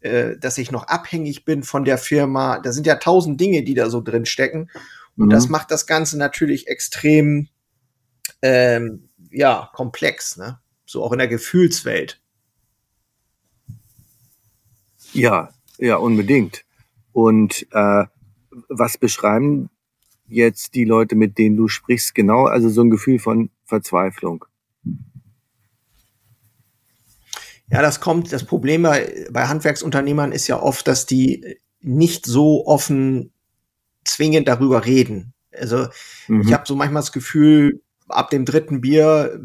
äh, 0.02 0.38
dass 0.38 0.60
ich 0.60 0.72
noch 0.72 0.84
abhängig 0.84 1.44
bin 1.44 1.64
von 1.64 1.86
der 1.86 1.98
Firma? 1.98 2.60
Da 2.60 2.72
sind 2.72 2.86
ja 2.86 2.96
tausend 2.96 3.42
Dinge, 3.42 3.64
die 3.64 3.74
da 3.74 3.90
so 3.90 4.00
drin 4.00 4.28
stecken. 4.28 4.70
Und 5.18 5.26
mhm. 5.26 5.30
das 5.32 5.50
macht 5.50 5.72
das 5.72 5.88
Ganze 5.88 6.20
natürlich 6.20 6.68
extrem 6.68 7.50
ähm, 8.44 9.10
ja, 9.32 9.72
komplex, 9.74 10.38
ne? 10.38 10.60
so 10.86 11.04
auch 11.04 11.14
in 11.14 11.18
der 11.18 11.28
Gefühlswelt. 11.28 12.22
Ja, 15.14 15.50
ja, 15.80 15.96
unbedingt. 15.96 16.64
Und 17.12 17.66
äh, 17.72 18.06
was 18.70 19.00
beschreiben 19.00 19.72
jetzt 20.28 20.76
die 20.76 20.86
Leute, 20.86 21.16
mit 21.16 21.40
denen 21.40 21.58
du 21.58 21.68
sprichst, 21.68 22.14
genau? 22.14 22.46
Also 22.46 22.70
so 22.70 22.82
ein 22.82 22.92
Gefühl 22.92 23.18
von 23.18 23.50
Verzweiflung. 23.72 24.46
Ja, 27.70 27.82
das 27.82 28.02
kommt, 28.02 28.34
das 28.34 28.44
Problem 28.44 28.84
bei, 28.84 29.28
bei 29.32 29.48
Handwerksunternehmern 29.48 30.34
ist 30.34 30.48
ja 30.48 30.62
oft, 30.62 30.88
dass 30.88 31.06
die 31.06 31.58
nicht 31.80 32.26
so 32.26 32.68
offen 32.68 33.32
zwingend 34.04 34.48
darüber 34.48 34.86
reden. 34.86 35.34
Also 35.58 35.88
mhm. 36.28 36.42
ich 36.42 36.54
habe 36.54 36.64
so 36.68 36.76
manchmal 36.76 37.02
das 37.02 37.14
Gefühl, 37.14 37.82
ab 38.08 38.30
dem 38.30 38.46
dritten 38.46 38.82
Bier 38.82 39.40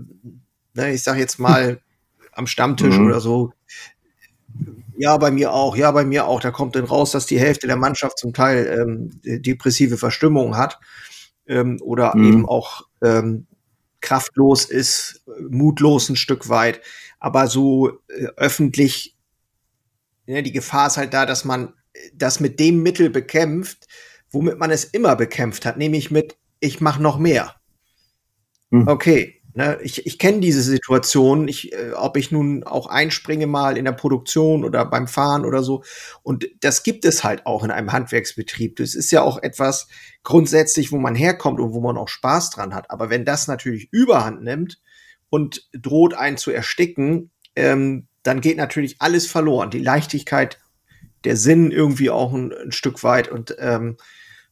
ne, 0.76 0.92
ich 0.92 1.02
sage 1.02 1.18
jetzt 1.18 1.38
mal 1.38 1.80
am 2.32 2.46
Stammtisch 2.46 2.98
mhm. 2.98 3.06
oder 3.06 3.20
so, 3.20 3.52
ja, 4.98 5.16
bei 5.18 5.30
mir 5.30 5.52
auch, 5.52 5.76
ja, 5.76 5.90
bei 5.90 6.04
mir 6.04 6.26
auch. 6.26 6.40
Da 6.40 6.50
kommt 6.50 6.74
dann 6.74 6.84
raus, 6.84 7.12
dass 7.12 7.26
die 7.26 7.38
Hälfte 7.38 7.66
der 7.66 7.76
Mannschaft 7.76 8.18
zum 8.18 8.32
Teil 8.32 8.78
ähm, 8.80 9.10
depressive 9.22 9.98
Verstimmung 9.98 10.56
hat 10.56 10.78
ähm, 11.46 11.78
oder 11.82 12.16
mhm. 12.16 12.24
eben 12.24 12.48
auch 12.48 12.86
ähm, 13.02 13.46
kraftlos 14.06 14.64
ist, 14.64 15.22
mutlos 15.50 16.08
ein 16.08 16.16
Stück 16.16 16.48
weit. 16.48 16.80
Aber 17.18 17.48
so 17.48 17.90
äh, 18.08 18.26
öffentlich, 18.36 19.16
ne, 20.26 20.42
die 20.42 20.52
Gefahr 20.52 20.86
ist 20.86 20.96
halt 20.96 21.12
da, 21.12 21.26
dass 21.26 21.44
man 21.44 21.74
das 22.14 22.40
mit 22.40 22.60
dem 22.60 22.82
Mittel 22.82 23.10
bekämpft, 23.10 23.86
womit 24.30 24.58
man 24.58 24.70
es 24.70 24.84
immer 24.84 25.16
bekämpft 25.16 25.66
hat, 25.66 25.76
nämlich 25.76 26.10
mit, 26.10 26.36
ich 26.60 26.80
mache 26.80 27.02
noch 27.02 27.18
mehr. 27.18 27.56
Mhm. 28.70 28.88
Okay, 28.88 29.35
Ne, 29.58 29.78
ich 29.82 30.04
ich 30.04 30.18
kenne 30.18 30.40
diese 30.40 30.60
Situation, 30.60 31.48
ich, 31.48 31.72
äh, 31.72 31.92
ob 31.94 32.18
ich 32.18 32.30
nun 32.30 32.62
auch 32.62 32.88
einspringe 32.88 33.46
mal 33.46 33.78
in 33.78 33.86
der 33.86 33.92
Produktion 33.92 34.64
oder 34.64 34.84
beim 34.84 35.08
Fahren 35.08 35.46
oder 35.46 35.62
so. 35.62 35.82
Und 36.22 36.46
das 36.60 36.82
gibt 36.82 37.06
es 37.06 37.24
halt 37.24 37.46
auch 37.46 37.64
in 37.64 37.70
einem 37.70 37.90
Handwerksbetrieb. 37.90 38.76
Das 38.76 38.94
ist 38.94 39.10
ja 39.12 39.22
auch 39.22 39.42
etwas 39.42 39.88
grundsätzlich, 40.24 40.92
wo 40.92 40.98
man 40.98 41.14
herkommt 41.14 41.58
und 41.58 41.72
wo 41.72 41.80
man 41.80 41.96
auch 41.96 42.08
Spaß 42.08 42.50
dran 42.50 42.74
hat. 42.74 42.90
Aber 42.90 43.08
wenn 43.08 43.24
das 43.24 43.48
natürlich 43.48 43.88
Überhand 43.92 44.42
nimmt 44.42 44.78
und 45.30 45.66
droht 45.72 46.12
einen 46.12 46.36
zu 46.36 46.50
ersticken, 46.50 47.30
ähm, 47.54 48.08
dann 48.22 48.42
geht 48.42 48.58
natürlich 48.58 48.96
alles 48.98 49.26
verloren. 49.26 49.70
Die 49.70 49.78
Leichtigkeit, 49.78 50.60
der 51.24 51.36
Sinn 51.38 51.70
irgendwie 51.70 52.10
auch 52.10 52.34
ein, 52.34 52.52
ein 52.52 52.72
Stück 52.72 53.02
weit 53.02 53.28
und 53.28 53.56
ähm, 53.58 53.96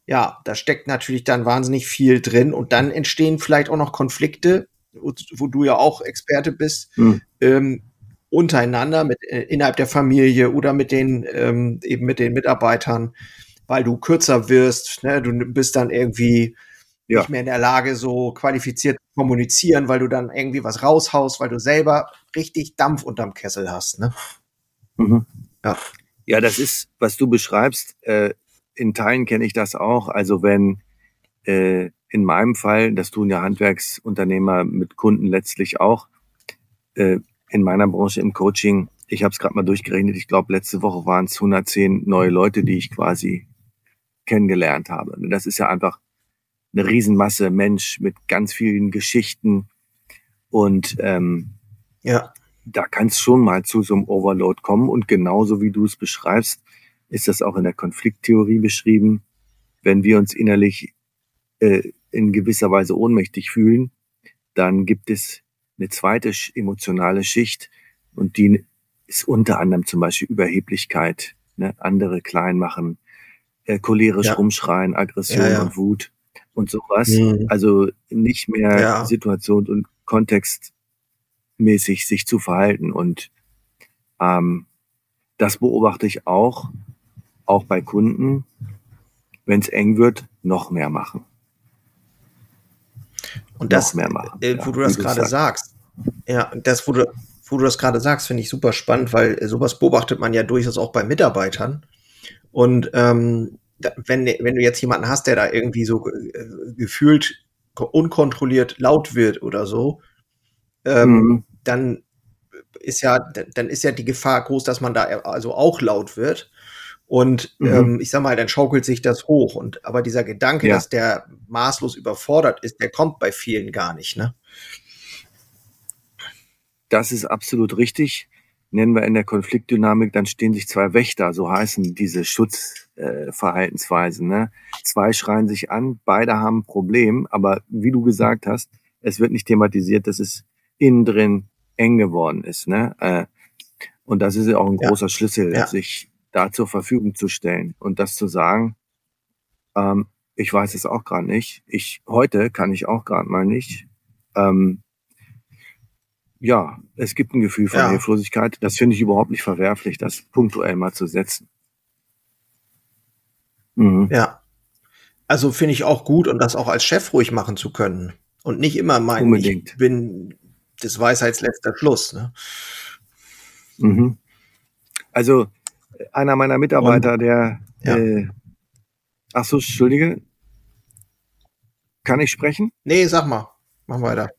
ja, 0.07 0.41
da 0.47 0.55
steckt 0.55 0.87
natürlich 0.87 1.25
dann 1.25 1.45
wahnsinnig 1.45 1.87
viel 1.87 2.23
drin 2.23 2.55
und 2.55 2.73
dann 2.73 2.91
entstehen 2.91 3.39
vielleicht 3.39 3.69
auch 3.69 3.77
noch 3.77 3.93
Konflikte, 3.93 4.69
wo 4.95 5.47
du 5.47 5.65
ja 5.65 5.77
auch 5.77 6.01
Experte 6.01 6.53
bist, 6.53 6.97
mhm. 6.97 7.23
ähm, 7.41 7.83
untereinander, 8.31 9.05
mit, 9.05 9.19
äh, 9.29 9.43
innerhalb 9.43 9.77
der 9.77 9.87
Familie 9.87 10.53
oder 10.53 10.73
mit 10.73 10.91
den, 10.91 11.25
ähm, 11.31 11.81
eben 11.83 12.05
mit 12.05 12.19
den 12.19 12.33
Mitarbeitern, 12.33 13.15
weil 13.67 13.85
du 13.85 13.97
kürzer 13.97 14.49
wirst, 14.49 15.05
ne? 15.05 15.23
du 15.23 15.33
bist 15.47 15.77
dann 15.77 15.91
irgendwie 15.91 16.57
ja. 17.07 17.21
nicht 17.21 17.31
mehr 17.31 17.41
in 17.41 17.47
der 17.47 17.59
Lage, 17.59 17.97
so 17.97 18.33
qualifiziert 18.33 18.97
zu 18.97 19.21
kommunizieren, 19.21 19.89
weil 19.89 20.01
du 20.01 20.09
dann 20.09 20.31
irgendwie 20.31 20.65
was 20.65 20.83
raushaust, 20.83 21.41
weil 21.41 21.49
du 21.49 21.59
selber 21.59 22.11
richtig 22.35 22.77
Dampf 22.77 23.05
unterm 23.05 23.35
Kessel 23.35 23.71
hast. 23.71 24.01
Ne? 24.01 24.13
Mhm. 24.97 25.27
Ja. 25.65 25.79
ja, 26.27 26.41
das 26.41 26.59
ist, 26.59 26.89
was 26.99 27.17
du 27.17 27.29
beschreibst, 27.29 27.97
äh, 28.03 28.35
in 28.75 28.95
Teilen 28.95 29.27
kenne 29.27 29.45
ich 29.45 29.53
das 29.53 29.75
auch. 29.75 30.09
Also 30.09 30.43
wenn 30.43 30.83
äh, 31.45 31.91
in 32.15 32.23
meinem 32.23 32.55
Fall, 32.55 32.93
das 32.93 33.11
tun 33.11 33.29
ja 33.29 33.43
Handwerksunternehmer 33.43 34.63
mit 34.63 34.95
Kunden 34.95 35.27
letztlich 35.27 35.81
auch, 35.81 36.07
äh, 36.95 37.19
in 37.51 37.63
meiner 37.65 37.89
Branche 37.89 38.21
im 38.21 38.33
Coaching, 38.33 38.89
ich 39.09 39.25
habe 39.25 39.33
es 39.33 39.41
gerade 39.41 39.57
mal 39.57 39.65
durchgerechnet, 39.65 40.15
ich 40.15 40.29
glaube, 40.29 40.53
letzte 40.53 40.81
Woche 40.81 41.07
waren 41.07 41.25
es 41.25 41.35
110 41.35 42.05
neue 42.07 42.31
Leute, 42.31 42.63
die 42.63 42.79
ich 42.79 42.93
quasi 42.93 43.49
kennengelernt 44.27 44.91
habe. 44.91 45.17
Das 45.29 45.45
ist 45.45 45.59
ja 45.59 45.69
einfach 45.69 45.99
eine 46.73 46.87
Riesenmasse 46.87 47.51
Mensch 47.51 47.99
mit 47.99 48.15
ganz 48.29 48.55
vielen 48.55 48.93
Geschichten. 48.93 49.67
Und 50.51 50.97
ähm, 51.01 51.55
ja. 52.03 52.33
da 52.65 52.87
kann 52.87 53.09
es 53.09 53.19
schon 53.19 53.41
mal 53.41 53.65
zu 53.65 53.83
so 53.83 53.95
einem 53.95 54.05
Overload 54.05 54.63
kommen. 54.63 54.89
Und 54.89 55.09
genauso 55.09 55.61
wie 55.61 55.73
du 55.73 55.85
es 55.85 55.97
beschreibst, 55.97 56.63
ist 57.09 57.27
das 57.27 57.43
auch 57.43 57.57
in 57.57 57.65
der 57.65 57.75
Konflikttheorie 57.75 58.61
beschrieben. 58.61 59.25
Wenn 59.83 60.05
wir 60.05 60.17
uns 60.19 60.33
innerlich 60.33 60.95
äh, 61.59 61.93
in 62.15 62.33
gewisser 62.33 62.71
Weise 62.71 62.97
ohnmächtig 62.97 63.51
fühlen, 63.51 63.91
dann 64.55 64.87
gibt 64.87 65.11
es 65.11 65.43
eine 65.79 65.89
zweite 65.89 66.33
emotionale 66.55 67.25
Schicht 67.25 67.71
und 68.15 68.37
die 68.37 68.65
ist 69.07 69.27
unter 69.27 69.61
anderem 69.61 69.87
zum 69.87 70.01
Beispiel 70.01 70.29
Überheblichkeit, 70.29 71.35
ne? 71.57 71.75
andere 71.79 72.21
klein 72.21 72.59
machen, 72.59 72.99
äh, 73.65 73.79
cholerisch 73.79 74.27
ja. 74.27 74.35
rumschreien, 74.35 74.95
Aggression 74.95 75.45
ja, 75.45 75.51
ja. 75.51 75.63
und 75.63 75.77
Wut 75.77 76.13
und 76.55 76.71
sowas. 76.71 77.09
Mhm. 77.09 77.47
Also 77.49 77.89
nicht 78.09 78.49
mehr 78.49 79.05
situation- 79.07 79.69
und 79.69 79.87
kontextmäßig 80.05 82.07
sich 82.07 82.27
zu 82.27 82.39
verhalten. 82.39 82.93
Und 82.93 83.31
ähm, 84.21 84.67
das 85.37 85.59
beobachte 85.59 86.07
ich 86.07 86.27
auch, 86.27 86.71
auch 87.47 87.65
bei 87.65 87.83
Kunden, 87.83 88.45
wenn 89.45 89.61
es 89.61 89.69
eng 89.69 89.99
wird, 89.99 90.27
noch 90.43 90.71
mehr 90.71 90.91
machen. 90.91 91.25
Und 93.59 93.73
das, 93.73 93.95
mehr 93.95 94.11
machen, 94.11 94.41
äh, 94.43 94.57
wo 94.59 94.67
ja, 94.67 94.73
du 94.73 94.81
das 94.81 94.99
gerade 94.99 95.27
sagst, 95.27 95.75
ja, 96.27 96.51
das, 96.57 96.87
wo 96.89 96.93
du, 96.93 97.07
wo 97.47 97.59
du 97.59 97.65
das 97.65 97.79
gerade 97.79 98.01
sagst, 98.01 98.27
finde 98.27 98.43
ich 98.43 98.49
super 98.49 98.73
spannend, 98.73 99.13
weil 99.13 99.39
äh, 99.41 99.49
sowas 99.49 99.79
beobachtet 99.79 100.19
man 100.19 100.35
ja 100.35 100.43
durchaus 100.43 100.79
auch 100.79 100.93
bei 100.93 101.05
Mitarbeitern. 101.05 101.87
Und 102.53 102.91
ähm, 102.95 103.59
wenn, 103.79 104.27
wenn 104.27 104.55
du 104.55 104.63
jetzt 104.63 104.81
jemanden 104.81 105.09
hast, 105.09 105.27
der 105.27 105.37
da 105.37 105.51
irgendwie 105.51 105.85
so 105.85 106.09
äh, 106.09 106.73
gefühlt 106.77 107.45
unkontrolliert 107.77 108.79
laut 108.79 109.15
wird 109.15 109.43
oder 109.43 109.67
so, 109.67 110.01
ähm, 110.85 111.11
mhm. 111.11 111.45
dann 111.65 112.03
ist 112.81 113.01
ja, 113.01 113.19
dann 113.19 113.69
ist 113.69 113.83
ja 113.83 113.93
die 113.93 114.05
Gefahr 114.05 114.45
groß, 114.45 114.65
dass 114.65 114.81
man 114.81 114.95
da 114.95 115.05
also 115.05 115.55
auch 115.55 115.81
laut 115.81 116.17
wird. 116.17 116.51
Und 117.15 117.55
mhm. 117.61 117.67
ähm, 117.69 118.01
ich 118.01 118.11
sag 118.11 118.25
mal, 118.25 118.35
dann 118.35 118.49
schaukelt 118.49 118.85
sich 118.85 119.01
das 119.01 119.29
hoch. 119.29 119.55
Und 119.55 119.85
aber 119.85 120.03
dieser 120.03 120.25
Gedanke, 120.25 120.67
ja. 120.67 120.75
dass 120.75 120.89
der 120.89 121.27
maßlos 121.47 121.95
überfordert 121.95 122.65
ist, 122.65 122.81
der 122.81 122.91
kommt 122.91 123.21
bei 123.21 123.31
vielen 123.31 123.71
gar 123.71 123.95
nicht, 123.95 124.17
ne? 124.17 124.35
Das 126.89 127.13
ist 127.13 127.25
absolut 127.25 127.77
richtig. 127.77 128.29
nennen 128.73 128.97
wir 128.97 129.05
in 129.05 129.15
der 129.15 129.23
Konfliktdynamik, 129.23 130.13
dann 130.13 130.27
stehen 130.27 130.55
sich 130.55 130.67
zwei 130.67 130.93
Wächter, 130.93 131.33
so 131.33 131.49
heißen 131.49 131.95
diese 131.95 132.25
Schutzverhaltensweisen. 132.25 134.33
Äh, 134.33 134.35
ne? 134.35 134.51
Zwei 134.83 135.13
schreien 135.13 135.47
sich 135.47 135.71
an, 135.71 136.01
beide 136.05 136.39
haben 136.39 136.63
ein 136.63 136.65
Problem, 136.65 137.29
aber 137.31 137.63
wie 137.69 137.93
du 137.93 138.03
gesagt 138.03 138.49
hast, 138.49 138.73
es 139.03 139.21
wird 139.21 139.31
nicht 139.31 139.47
thematisiert, 139.47 140.09
dass 140.09 140.19
es 140.19 140.45
innen 140.79 141.05
drin 141.05 141.45
eng 141.77 141.97
geworden 141.97 142.43
ist. 142.43 142.67
Ne? 142.67 142.97
Äh, 142.99 143.27
und 144.05 144.19
das 144.19 144.35
ist 144.35 144.49
ja 144.49 144.59
auch 144.59 144.69
ein 144.69 144.79
ja. 144.81 144.89
großer 144.89 145.09
Schlüssel, 145.09 145.55
ja. 145.55 145.69
sich 145.69 146.11
da 146.35 146.51
zur 146.51 146.67
Verfügung 146.67 147.15
zu 147.15 147.29
stellen 147.29 147.75
und 147.79 147.99
das 147.99 148.17
zu 148.17 148.27
sagen, 148.27 148.77
ähm, 149.77 150.07
ich 150.35 150.53
weiß 150.53 150.75
es 150.75 150.85
auch 150.85 151.05
gerade 151.05 151.27
nicht. 151.27 151.63
Ich 151.67 152.03
heute 152.09 152.51
kann 152.51 152.73
ich 152.73 152.89
auch 152.89 153.05
gerade 153.05 153.29
mal 153.29 153.47
nicht. 153.47 153.87
Ähm, 154.35 154.83
ja, 156.41 156.79
es 156.97 157.15
gibt 157.15 157.35
ein 157.35 157.41
Gefühl 157.41 157.69
von 157.69 157.79
ja. 157.79 157.91
Hilflosigkeit. 157.91 158.57
Das 158.61 158.77
finde 158.77 158.97
ich 158.97 159.01
überhaupt 159.01 159.31
nicht 159.31 159.43
verwerflich, 159.43 159.97
das 159.97 160.23
punktuell 160.23 160.75
mal 160.75 160.93
zu 160.93 161.07
setzen. 161.07 161.49
Mhm. 163.77 164.09
Ja. 164.11 164.43
Also 165.29 165.53
finde 165.53 165.73
ich 165.73 165.85
auch 165.85 166.05
gut 166.05 166.27
und 166.27 166.39
das 166.39 166.57
auch 166.57 166.69
als 166.69 166.85
Chef 166.85 167.13
ruhig 167.13 167.31
machen 167.31 167.57
zu 167.57 167.73
können. 167.73 168.13
Und 168.43 168.59
nicht 168.59 168.77
immer 168.77 168.99
meinen, 168.99 169.27
Unbedingt. 169.27 169.71
ich 169.71 169.77
bin 169.77 170.37
des 170.83 170.99
Weisheitsletzter 170.99 171.75
Schluss. 171.77 172.13
Ne? 172.13 172.33
Mhm. 173.79 174.19
Also 175.13 175.47
einer 176.13 176.37
meiner 176.37 176.59
Mitarbeiter, 176.59 177.15
und, 177.15 177.23
der 177.23 177.61
ja. 177.83 177.97
äh, 177.97 178.29
ach 179.33 179.45
so, 179.45 179.57
Entschuldige. 179.57 180.21
Kann 182.03 182.21
ich 182.21 182.31
sprechen? 182.31 182.71
Nee, 182.85 183.07
sag 183.07 183.27
mal. 183.27 183.49
Mach 183.87 184.01
weiter. 184.03 184.31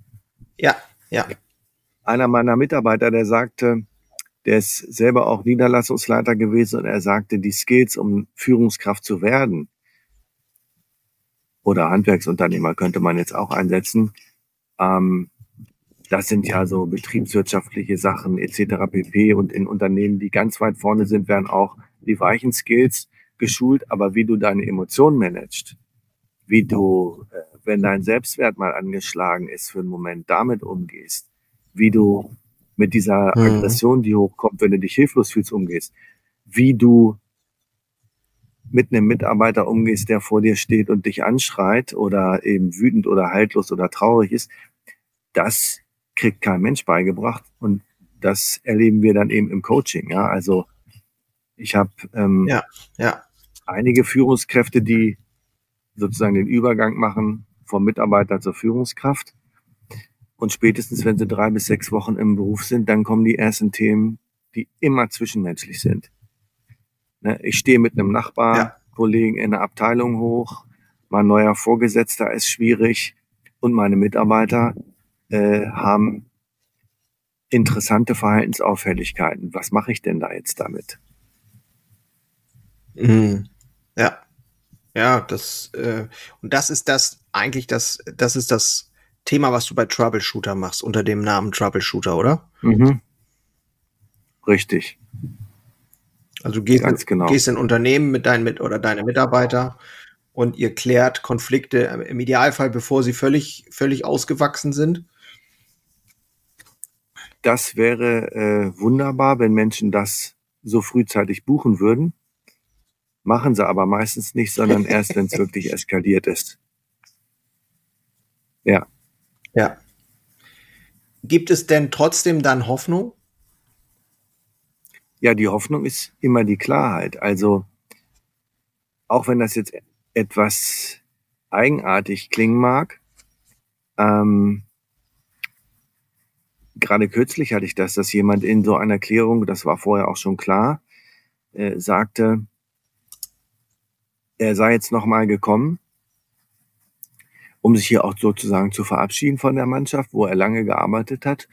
Ja, 0.58 0.76
ja 1.10 1.26
einer 2.06 2.28
meiner 2.28 2.56
Mitarbeiter, 2.56 3.12
der 3.12 3.26
sagte, 3.26 3.84
der 4.46 4.60
ist 4.60 4.78
selber 4.78 5.28
auch 5.28 5.44
Niederlassungsleiter 5.44 6.36
gewesen 6.36 6.80
und 6.80 6.86
er 6.86 7.02
sagte, 7.02 7.40
die 7.40 7.52
Skills, 7.52 7.98
um 7.98 8.28
Führungskraft 8.36 9.04
zu 9.04 9.22
werden 9.22 9.70
oder 11.64 11.90
Handwerksunternehmer 11.90 12.76
könnte 12.76 13.00
man 13.00 13.18
jetzt 13.18 13.34
auch 13.34 13.50
einsetzen, 13.50 14.14
ähm, 14.80 15.32
das 16.10 16.28
sind 16.28 16.48
ja 16.48 16.66
so 16.66 16.86
betriebswirtschaftliche 16.86 17.98
Sachen 17.98 18.38
etc. 18.38 18.76
pp. 18.92 19.34
Und 19.34 19.52
in 19.52 19.68
Unternehmen, 19.68 20.20
die 20.20 20.30
ganz 20.30 20.60
weit 20.62 20.78
vorne 20.78 21.06
sind, 21.06 21.28
werden 21.28 21.48
auch 21.48 21.78
die 22.02 22.20
weichen 22.20 22.52
Skills 22.52 23.10
geschult. 23.38 23.90
Aber 23.92 24.16
wie 24.16 24.26
du 24.26 24.38
deine 24.38 24.66
Emotionen 24.66 25.18
managst, 25.18 25.78
wie 26.48 26.64
du, 26.64 27.26
äh, 27.32 27.58
wenn 27.64 27.82
dein 27.82 28.04
Selbstwert 28.04 28.58
mal 28.58 28.74
angeschlagen 28.74 29.48
ist, 29.48 29.72
für 29.72 29.80
einen 29.80 29.90
Moment 29.90 30.30
damit 30.30 30.64
umgehst, 30.64 31.30
wie 31.74 31.92
du 31.92 32.36
mit 32.76 32.94
dieser 32.94 33.34
mhm. 33.36 33.42
Aggression, 33.42 34.02
die 34.02 34.16
hochkommt, 34.16 34.62
wenn 34.62 34.72
du 34.72 34.80
dich 34.80 34.94
hilflos 34.94 35.32
fühlst, 35.32 35.52
umgehst, 35.52 35.94
wie 36.46 36.74
du 36.74 37.18
mit 38.70 38.92
einem 38.92 39.06
Mitarbeiter 39.06 39.68
umgehst, 39.68 40.10
der 40.10 40.22
vor 40.22 40.42
dir 40.42 40.56
steht 40.56 40.90
und 40.90 41.06
dich 41.06 41.24
anschreit 41.24 41.94
oder 41.94 42.46
eben 42.46 42.76
wütend 42.76 43.08
oder 43.08 43.30
haltlos 43.30 43.72
oder 43.72 43.90
traurig 43.90 44.32
ist, 44.32 44.52
das 45.34 45.80
kriegt 46.16 46.42
kein 46.42 46.62
Mensch 46.62 46.86
beigebracht 46.86 47.44
und 47.60 47.82
das 48.20 48.60
erleben 48.64 49.02
wir 49.02 49.14
dann 49.14 49.30
eben 49.30 49.52
im 49.52 49.62
Coaching. 49.62 50.10
Ja, 50.10 50.28
also 50.28 50.66
ich 51.56 51.76
habe 51.76 51.92
ähm, 52.14 52.48
ja, 52.48 52.64
ja. 52.98 53.24
einige 53.66 54.04
Führungskräfte, 54.04 54.82
die 54.82 55.18
sozusagen 55.96 56.36
den 56.36 56.48
Übergang 56.48 56.96
machen 56.96 57.46
vom 57.66 57.84
Mitarbeiter 57.84 58.40
zur 58.40 58.54
Führungskraft. 58.54 59.34
Und 60.38 60.52
spätestens, 60.52 61.06
wenn 61.06 61.18
sie 61.18 61.28
drei 61.28 61.50
bis 61.50 61.66
sechs 61.66 61.92
Wochen 61.92 62.18
im 62.18 62.36
Beruf 62.36 62.64
sind, 62.64 62.90
dann 62.90 63.04
kommen 63.04 63.24
die 63.24 63.38
ersten 63.38 63.72
Themen, 63.72 64.20
die 64.54 64.68
immer 64.80 65.10
zwischenmenschlich 65.10 65.80
sind. 65.80 66.12
Ne, 67.22 67.40
ich 67.42 67.58
stehe 67.58 67.80
mit 67.80 67.94
einem 67.94 68.12
Nachbarkollegen 68.12 69.38
in 69.38 69.52
der 69.52 69.62
Abteilung 69.62 70.20
hoch, 70.20 70.66
mein 71.10 71.28
neuer 71.28 71.56
Vorgesetzter 71.56 72.32
ist 72.32 72.50
schwierig 72.50 73.16
und 73.60 73.74
meine 73.74 73.96
Mitarbeiter 73.96 74.75
äh, 75.29 75.68
haben 75.68 76.29
interessante 77.50 78.16
Verhaltensauffälligkeiten. 78.16 79.53
Was 79.53 79.72
mache 79.72 79.92
ich 79.92 80.01
denn 80.01 80.20
da 80.20 80.31
jetzt 80.31 80.59
damit? 80.59 81.00
Mhm. 82.96 83.48
Ja, 83.98 84.20
ja, 84.96 85.22
das 85.22 85.72
äh, 85.74 86.07
und 86.42 86.53
das 86.53 86.70
ist 86.70 86.90
das 86.90 87.20
eigentlich 87.31 87.68
das, 87.68 88.00
das 88.16 88.35
ist 88.35 88.51
das 88.51 88.92
Thema, 89.25 89.51
was 89.51 89.66
du 89.66 89.75
bei 89.75 89.85
Troubleshooter 89.85 90.55
machst, 90.55 90.83
unter 90.83 91.03
dem 91.03 91.22
Namen 91.22 91.51
Troubleshooter, 91.51 92.16
oder? 92.16 92.50
Mhm. 92.61 93.01
Richtig. 94.48 95.00
Also 96.44 96.59
du 96.59 96.64
gehst, 96.64 96.83
Ganz 96.83 97.05
genau. 97.05 97.25
gehst 97.25 97.48
in 97.48 97.57
Unternehmen 97.57 98.11
mit 98.11 98.25
deinen 98.25 98.44
mit 98.44 98.61
oder 98.61 98.77
deine 98.77 99.03
Mitarbeiter 99.03 99.79
und 100.31 100.57
ihr 100.57 100.75
klärt 100.75 101.24
Konflikte 101.24 101.79
im 102.07 102.20
Idealfall, 102.20 102.70
bevor 102.70 103.01
sie 103.01 103.14
völlig, 103.14 103.66
völlig 103.72 104.05
ausgewachsen 104.05 104.72
sind. 104.72 105.05
Das 107.46 107.75
wäre 107.75 108.31
äh, 108.31 108.79
wunderbar, 108.79 109.38
wenn 109.38 109.53
Menschen 109.53 109.92
das 109.92 110.36
so 110.64 110.81
frühzeitig 110.81 111.46
buchen 111.46 111.79
würden. 111.79 112.14
Machen 113.22 113.53
sie 113.53 113.64
aber 113.64 113.86
meistens 113.86 114.34
nicht, 114.34 114.51
sondern 114.51 114.84
erst, 114.86 115.16
wenn 115.16 115.27
es 115.27 115.38
wirklich 115.38 115.72
eskaliert 115.72 116.25
ist. 116.25 116.58
Ja. 118.64 118.88
Ja. 119.53 119.77
Gibt 121.24 121.51
es 121.51 121.68
denn 121.68 121.92
trotzdem 121.92 122.42
dann 122.42 122.66
Hoffnung? 122.66 123.14
Ja, 125.20 125.36
die 125.36 125.48
Hoffnung 125.48 125.86
ist 125.86 126.16
immer 126.22 126.46
die 126.46 126.58
Klarheit. 126.58 127.22
Also, 127.22 127.64
auch 129.08 129.27
wenn 129.27 129.38
das 129.38 129.53
jetzt 129.53 129.72
etwas 130.16 130.98
eigenartig 131.51 132.31
klingen 132.31 132.58
mag, 132.58 133.01
ähm, 134.00 134.64
gerade 136.75 137.09
kürzlich 137.09 137.53
hatte 137.53 137.66
ich 137.66 137.75
das, 137.75 137.94
dass 137.94 138.11
jemand 138.14 138.44
in 138.44 138.64
so 138.64 138.75
einer 138.75 139.00
Klärung, 139.00 139.46
das 139.46 139.66
war 139.66 139.77
vorher 139.77 140.07
auch 140.07 140.18
schon 140.18 140.38
klar, 140.38 140.81
äh, 141.53 141.79
sagte, 141.79 142.46
er 144.38 144.55
sei 144.55 144.74
jetzt 144.74 144.92
nochmal 144.92 145.27
gekommen, 145.27 145.79
um 147.61 147.75
sich 147.75 147.88
hier 147.88 148.03
auch 148.03 148.18
sozusagen 148.18 148.72
zu 148.72 148.83
verabschieden 148.83 149.38
von 149.38 149.55
der 149.55 149.66
Mannschaft, 149.66 150.14
wo 150.14 150.25
er 150.25 150.35
lange 150.35 150.66
gearbeitet 150.66 151.25
hat 151.25 151.48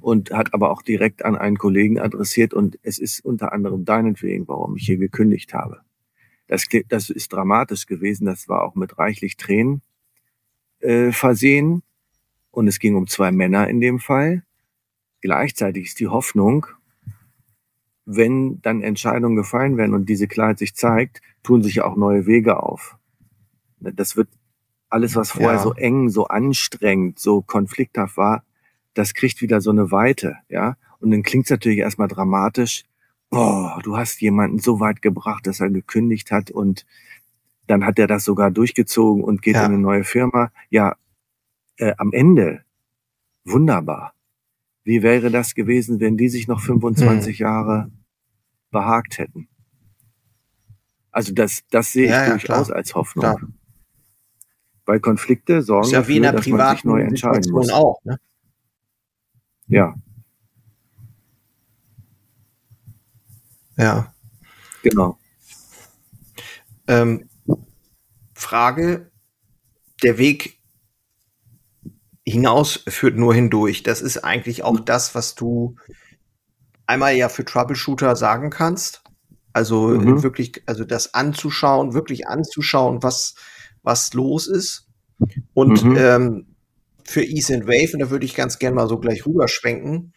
und 0.00 0.30
hat 0.30 0.52
aber 0.52 0.70
auch 0.70 0.82
direkt 0.82 1.24
an 1.24 1.36
einen 1.36 1.56
Kollegen 1.56 1.98
adressiert 1.98 2.52
und 2.52 2.78
es 2.82 2.98
ist 2.98 3.24
unter 3.24 3.52
anderem 3.52 3.84
deinetwegen, 3.84 4.46
warum 4.48 4.76
ich 4.76 4.84
hier 4.84 4.98
gekündigt 4.98 5.54
habe. 5.54 5.80
Das, 6.46 6.66
das 6.88 7.08
ist 7.08 7.32
dramatisch 7.32 7.86
gewesen, 7.86 8.26
das 8.26 8.48
war 8.48 8.62
auch 8.64 8.74
mit 8.74 8.98
reichlich 8.98 9.36
Tränen 9.36 9.80
äh, 10.80 11.12
versehen 11.12 11.82
und 12.50 12.68
es 12.68 12.78
ging 12.78 12.96
um 12.96 13.06
zwei 13.06 13.32
Männer 13.32 13.68
in 13.68 13.80
dem 13.80 13.98
Fall. 13.98 14.44
Gleichzeitig 15.24 15.86
ist 15.86 16.00
die 16.00 16.08
Hoffnung, 16.08 16.66
wenn 18.04 18.60
dann 18.60 18.82
Entscheidungen 18.82 19.36
gefallen 19.36 19.78
werden 19.78 19.94
und 19.94 20.06
diese 20.10 20.28
Klarheit 20.28 20.58
sich 20.58 20.74
zeigt, 20.74 21.22
tun 21.42 21.62
sich 21.62 21.76
ja 21.76 21.86
auch 21.86 21.96
neue 21.96 22.26
Wege 22.26 22.62
auf. 22.62 22.98
Das 23.80 24.18
wird 24.18 24.28
alles, 24.90 25.16
was 25.16 25.30
vorher 25.30 25.54
ja. 25.54 25.62
so 25.62 25.72
eng, 25.72 26.10
so 26.10 26.26
anstrengend, 26.26 27.18
so 27.18 27.40
konflikthaft 27.40 28.18
war, 28.18 28.44
das 28.92 29.14
kriegt 29.14 29.40
wieder 29.40 29.62
so 29.62 29.70
eine 29.70 29.90
Weite, 29.90 30.36
ja. 30.50 30.76
Und 31.00 31.10
dann 31.10 31.22
klingt 31.22 31.46
es 31.46 31.50
natürlich 31.50 31.78
erstmal 31.78 32.08
dramatisch. 32.08 32.84
Boah, 33.30 33.80
du 33.82 33.96
hast 33.96 34.20
jemanden 34.20 34.58
so 34.58 34.78
weit 34.78 35.00
gebracht, 35.00 35.46
dass 35.46 35.60
er 35.60 35.70
gekündigt 35.70 36.32
hat 36.32 36.50
und 36.50 36.84
dann 37.66 37.86
hat 37.86 37.98
er 37.98 38.08
das 38.08 38.26
sogar 38.26 38.50
durchgezogen 38.50 39.24
und 39.24 39.40
geht 39.40 39.54
ja. 39.54 39.64
in 39.64 39.72
eine 39.72 39.78
neue 39.78 40.04
Firma. 40.04 40.52
Ja, 40.68 40.96
äh, 41.78 41.94
am 41.96 42.12
Ende 42.12 42.62
wunderbar. 43.46 44.13
Wie 44.84 45.02
wäre 45.02 45.30
das 45.30 45.54
gewesen, 45.54 45.98
wenn 45.98 46.16
die 46.16 46.28
sich 46.28 46.46
noch 46.46 46.60
25 46.60 47.38
hm. 47.38 47.42
Jahre 47.42 47.90
behagt 48.70 49.18
hätten? 49.18 49.48
Also 51.10 51.32
das, 51.32 51.62
das 51.70 51.92
sehe 51.92 52.04
ich 52.04 52.10
ja, 52.10 52.30
durchaus 52.30 52.66
klar. 52.66 52.76
als 52.76 52.94
Hoffnung. 52.94 53.36
Klar. 53.36 53.48
Weil 54.84 55.00
Konflikte 55.00 55.62
sorgen 55.62 55.90
ja 55.90 56.00
dafür, 56.00 56.32
dass 56.32 56.46
man 56.46 56.76
sich 56.76 56.84
neu 56.84 57.00
entscheiden 57.00 57.50
muss. 57.52 57.70
Auch, 57.70 58.04
ne? 58.04 58.18
Ja. 59.66 59.94
Ja. 63.76 64.12
Genau. 64.82 65.18
Ähm, 66.86 67.28
Frage, 68.34 69.10
der 70.02 70.18
Weg 70.18 70.58
hinaus 72.26 72.84
führt 72.88 73.16
nur 73.16 73.34
hindurch. 73.34 73.82
Das 73.82 74.00
ist 74.00 74.18
eigentlich 74.18 74.62
auch 74.64 74.80
das, 74.80 75.14
was 75.14 75.34
du 75.34 75.76
einmal 76.86 77.14
ja 77.14 77.28
für 77.28 77.44
Troubleshooter 77.44 78.16
sagen 78.16 78.50
kannst. 78.50 79.02
Also 79.52 79.88
mhm. 79.88 80.22
wirklich, 80.22 80.62
also 80.66 80.84
das 80.84 81.14
anzuschauen, 81.14 81.94
wirklich 81.94 82.26
anzuschauen, 82.26 83.02
was, 83.02 83.34
was 83.82 84.12
los 84.14 84.46
ist. 84.46 84.88
Und 85.52 85.84
mhm. 85.84 85.96
ähm, 85.96 86.46
für 87.04 87.22
Ease 87.22 87.54
and 87.54 87.66
Wave, 87.66 87.92
und 87.92 88.00
da 88.00 88.10
würde 88.10 88.24
ich 88.26 88.34
ganz 88.34 88.58
gerne 88.58 88.74
mal 88.74 88.88
so 88.88 88.98
gleich 88.98 89.26
rüberschwenken, 89.26 90.12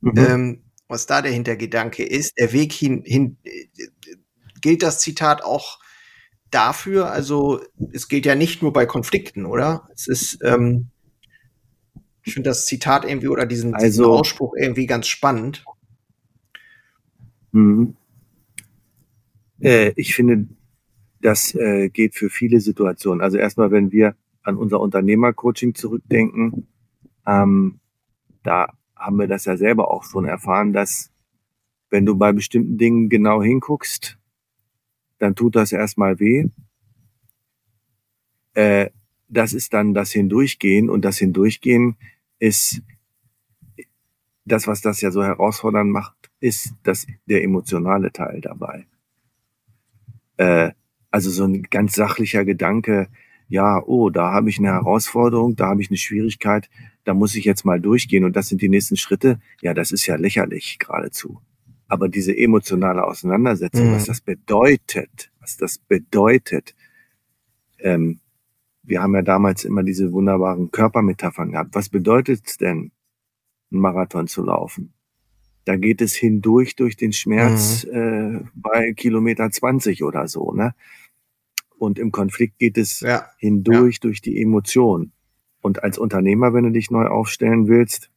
mhm. 0.00 0.12
ähm, 0.16 0.64
was 0.88 1.06
da 1.06 1.22
der 1.22 1.32
Hintergedanke 1.32 2.04
ist. 2.04 2.36
Der 2.38 2.52
Weg 2.52 2.72
hin, 2.72 3.02
hin 3.04 3.36
gilt 4.60 4.82
das 4.82 4.98
Zitat 4.98 5.44
auch 5.44 5.78
dafür? 6.50 7.10
Also 7.10 7.60
es 7.92 8.08
gilt 8.08 8.26
ja 8.26 8.34
nicht 8.34 8.62
nur 8.62 8.72
bei 8.72 8.86
Konflikten, 8.86 9.46
oder? 9.46 9.88
Es 9.94 10.08
ist, 10.08 10.38
ähm, 10.42 10.88
ich 12.22 12.34
finde 12.34 12.50
das 12.50 12.66
Zitat 12.66 13.04
irgendwie 13.04 13.28
oder 13.28 13.46
diesen, 13.46 13.74
also, 13.74 13.86
diesen 13.86 14.04
Ausspruch 14.04 14.54
irgendwie 14.56 14.86
ganz 14.86 15.08
spannend. 15.08 15.64
Mhm. 17.52 17.96
Äh, 19.60 19.92
ich 19.96 20.14
finde, 20.14 20.46
das 21.20 21.54
äh, 21.54 21.88
geht 21.88 22.14
für 22.14 22.30
viele 22.30 22.60
Situationen. 22.60 23.20
Also 23.20 23.38
erstmal, 23.38 23.70
wenn 23.70 23.92
wir 23.92 24.16
an 24.42 24.56
unser 24.56 24.80
Unternehmercoaching 24.80 25.74
zurückdenken, 25.74 26.66
ähm, 27.26 27.80
da 28.42 28.72
haben 28.96 29.18
wir 29.18 29.26
das 29.26 29.44
ja 29.44 29.56
selber 29.56 29.90
auch 29.90 30.04
schon 30.04 30.24
erfahren, 30.24 30.72
dass 30.72 31.10
wenn 31.90 32.06
du 32.06 32.16
bei 32.16 32.32
bestimmten 32.32 32.78
Dingen 32.78 33.08
genau 33.08 33.42
hinguckst, 33.42 34.18
dann 35.18 35.34
tut 35.34 35.56
das 35.56 35.72
erstmal 35.72 36.18
weh. 36.18 36.46
Äh, 38.54 38.90
das 39.30 39.52
ist 39.52 39.72
dann 39.72 39.94
das 39.94 40.10
Hindurchgehen 40.10 40.90
und 40.90 41.04
das 41.04 41.18
Hindurchgehen 41.18 41.96
ist 42.38 42.82
das, 44.44 44.66
was 44.66 44.80
das 44.80 45.00
ja 45.00 45.10
so 45.10 45.22
herausfordernd 45.22 45.90
macht, 45.90 46.30
ist 46.40 46.74
das 46.82 47.06
der 47.26 47.44
emotionale 47.44 48.12
Teil 48.12 48.40
dabei. 48.40 48.86
Äh, 50.36 50.72
also 51.10 51.30
so 51.30 51.44
ein 51.44 51.62
ganz 51.62 51.94
sachlicher 51.94 52.44
Gedanke, 52.44 53.08
ja, 53.48 53.82
oh, 53.84 54.10
da 54.10 54.32
habe 54.32 54.48
ich 54.48 54.58
eine 54.58 54.68
Herausforderung, 54.68 55.56
da 55.56 55.66
habe 55.66 55.82
ich 55.82 55.90
eine 55.90 55.96
Schwierigkeit, 55.96 56.68
da 57.04 57.14
muss 57.14 57.34
ich 57.34 57.44
jetzt 57.44 57.64
mal 57.64 57.80
durchgehen 57.80 58.24
und 58.24 58.36
das 58.36 58.46
sind 58.46 58.62
die 58.62 58.68
nächsten 58.68 58.96
Schritte. 58.96 59.40
Ja, 59.60 59.74
das 59.74 59.90
ist 59.90 60.06
ja 60.06 60.16
lächerlich 60.16 60.78
geradezu. 60.78 61.40
Aber 61.88 62.08
diese 62.08 62.36
emotionale 62.36 63.04
Auseinandersetzung, 63.04 63.88
mhm. 63.88 63.94
was 63.94 64.04
das 64.04 64.20
bedeutet, 64.20 65.32
was 65.40 65.56
das 65.56 65.78
bedeutet, 65.78 66.74
ähm, 67.80 68.20
wir 68.90 69.00
haben 69.00 69.14
ja 69.14 69.22
damals 69.22 69.64
immer 69.64 69.84
diese 69.84 70.12
wunderbaren 70.12 70.72
Körpermetaphern 70.72 71.52
gehabt. 71.52 71.74
Was 71.74 71.88
bedeutet 71.88 72.42
es 72.44 72.56
denn, 72.58 72.90
einen 73.70 73.80
Marathon 73.80 74.26
zu 74.26 74.42
laufen? 74.42 74.92
Da 75.64 75.76
geht 75.76 76.02
es 76.02 76.14
hindurch 76.14 76.74
durch 76.74 76.96
den 76.96 77.12
Schmerz 77.12 77.86
mhm. 77.86 77.94
äh, 77.94 78.40
bei 78.54 78.92
Kilometer 78.92 79.48
20 79.48 80.02
oder 80.02 80.26
so, 80.26 80.52
ne? 80.52 80.74
Und 81.78 81.98
im 81.98 82.10
Konflikt 82.10 82.58
geht 82.58 82.76
es 82.76 83.00
ja. 83.00 83.26
hindurch 83.38 83.94
ja. 83.96 84.00
durch 84.02 84.20
die 84.20 84.42
Emotion. 84.42 85.12
Und 85.62 85.82
als 85.82 85.96
Unternehmer, 85.96 86.52
wenn 86.52 86.64
du 86.64 86.72
dich 86.72 86.90
neu 86.90 87.06
aufstellen 87.06 87.68
willst, 87.68 88.10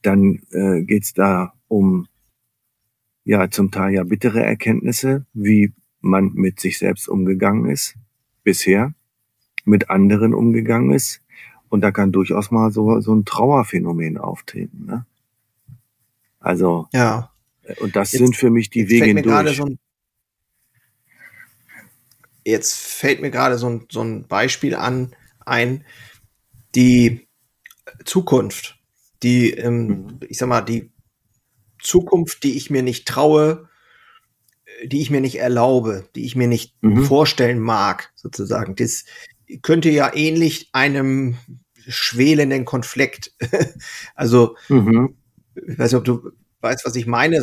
dann 0.00 0.40
äh, 0.50 0.82
geht 0.82 1.02
es 1.02 1.12
da 1.12 1.52
um 1.68 2.06
ja 3.24 3.50
zum 3.50 3.70
Teil 3.70 3.94
ja 3.94 4.04
bittere 4.04 4.42
Erkenntnisse, 4.42 5.26
wie 5.32 5.72
man 6.00 6.32
mit 6.32 6.60
sich 6.60 6.78
selbst 6.78 7.08
umgegangen 7.08 7.68
ist 7.68 7.96
bisher, 8.44 8.94
mit 9.64 9.90
anderen 9.90 10.34
umgegangen 10.34 10.92
ist. 10.92 11.20
Und 11.68 11.80
da 11.80 11.90
kann 11.90 12.12
durchaus 12.12 12.50
mal 12.50 12.70
so, 12.70 13.00
so 13.00 13.14
ein 13.14 13.24
Trauerphänomen 13.24 14.18
auftreten. 14.18 14.86
Ne? 14.86 15.06
Also, 16.38 16.88
ja. 16.92 17.30
Und 17.80 17.96
das 17.96 18.12
jetzt, 18.12 18.20
sind 18.20 18.36
für 18.36 18.50
mich 18.50 18.70
die 18.70 18.88
Wege 18.88 19.22
durch. 19.22 19.56
So 19.56 19.64
ein, 19.64 19.78
jetzt 22.44 22.74
fällt 22.74 23.22
mir 23.22 23.30
gerade 23.30 23.56
so 23.56 23.68
ein, 23.68 23.86
so 23.90 24.02
ein 24.02 24.26
Beispiel 24.26 24.74
an, 24.74 25.14
ein, 25.46 25.84
die 26.74 27.28
Zukunft, 28.04 28.78
die, 29.22 29.50
ähm, 29.52 29.86
mhm. 29.86 30.20
ich 30.28 30.38
sag 30.38 30.48
mal, 30.48 30.62
die 30.62 30.90
Zukunft, 31.80 32.42
die 32.42 32.56
ich 32.56 32.70
mir 32.70 32.82
nicht 32.82 33.06
traue, 33.06 33.68
die 34.84 35.00
ich 35.00 35.10
mir 35.10 35.20
nicht 35.20 35.38
erlaube, 35.38 36.08
die 36.14 36.24
ich 36.24 36.36
mir 36.36 36.48
nicht 36.48 36.74
mhm. 36.82 37.04
vorstellen 37.04 37.60
mag, 37.60 38.12
sozusagen. 38.14 38.74
Das 38.74 39.04
könnte 39.60 39.90
ja 39.90 40.14
ähnlich 40.14 40.70
einem 40.72 41.36
schwelenden 41.86 42.64
Konflikt. 42.64 43.32
also, 44.14 44.56
mhm. 44.68 45.16
ich 45.54 45.78
weiß 45.78 45.92
nicht, 45.92 45.98
ob 45.98 46.04
du 46.04 46.30
weißt, 46.62 46.86
was 46.86 46.96
ich 46.96 47.06
meine. 47.06 47.42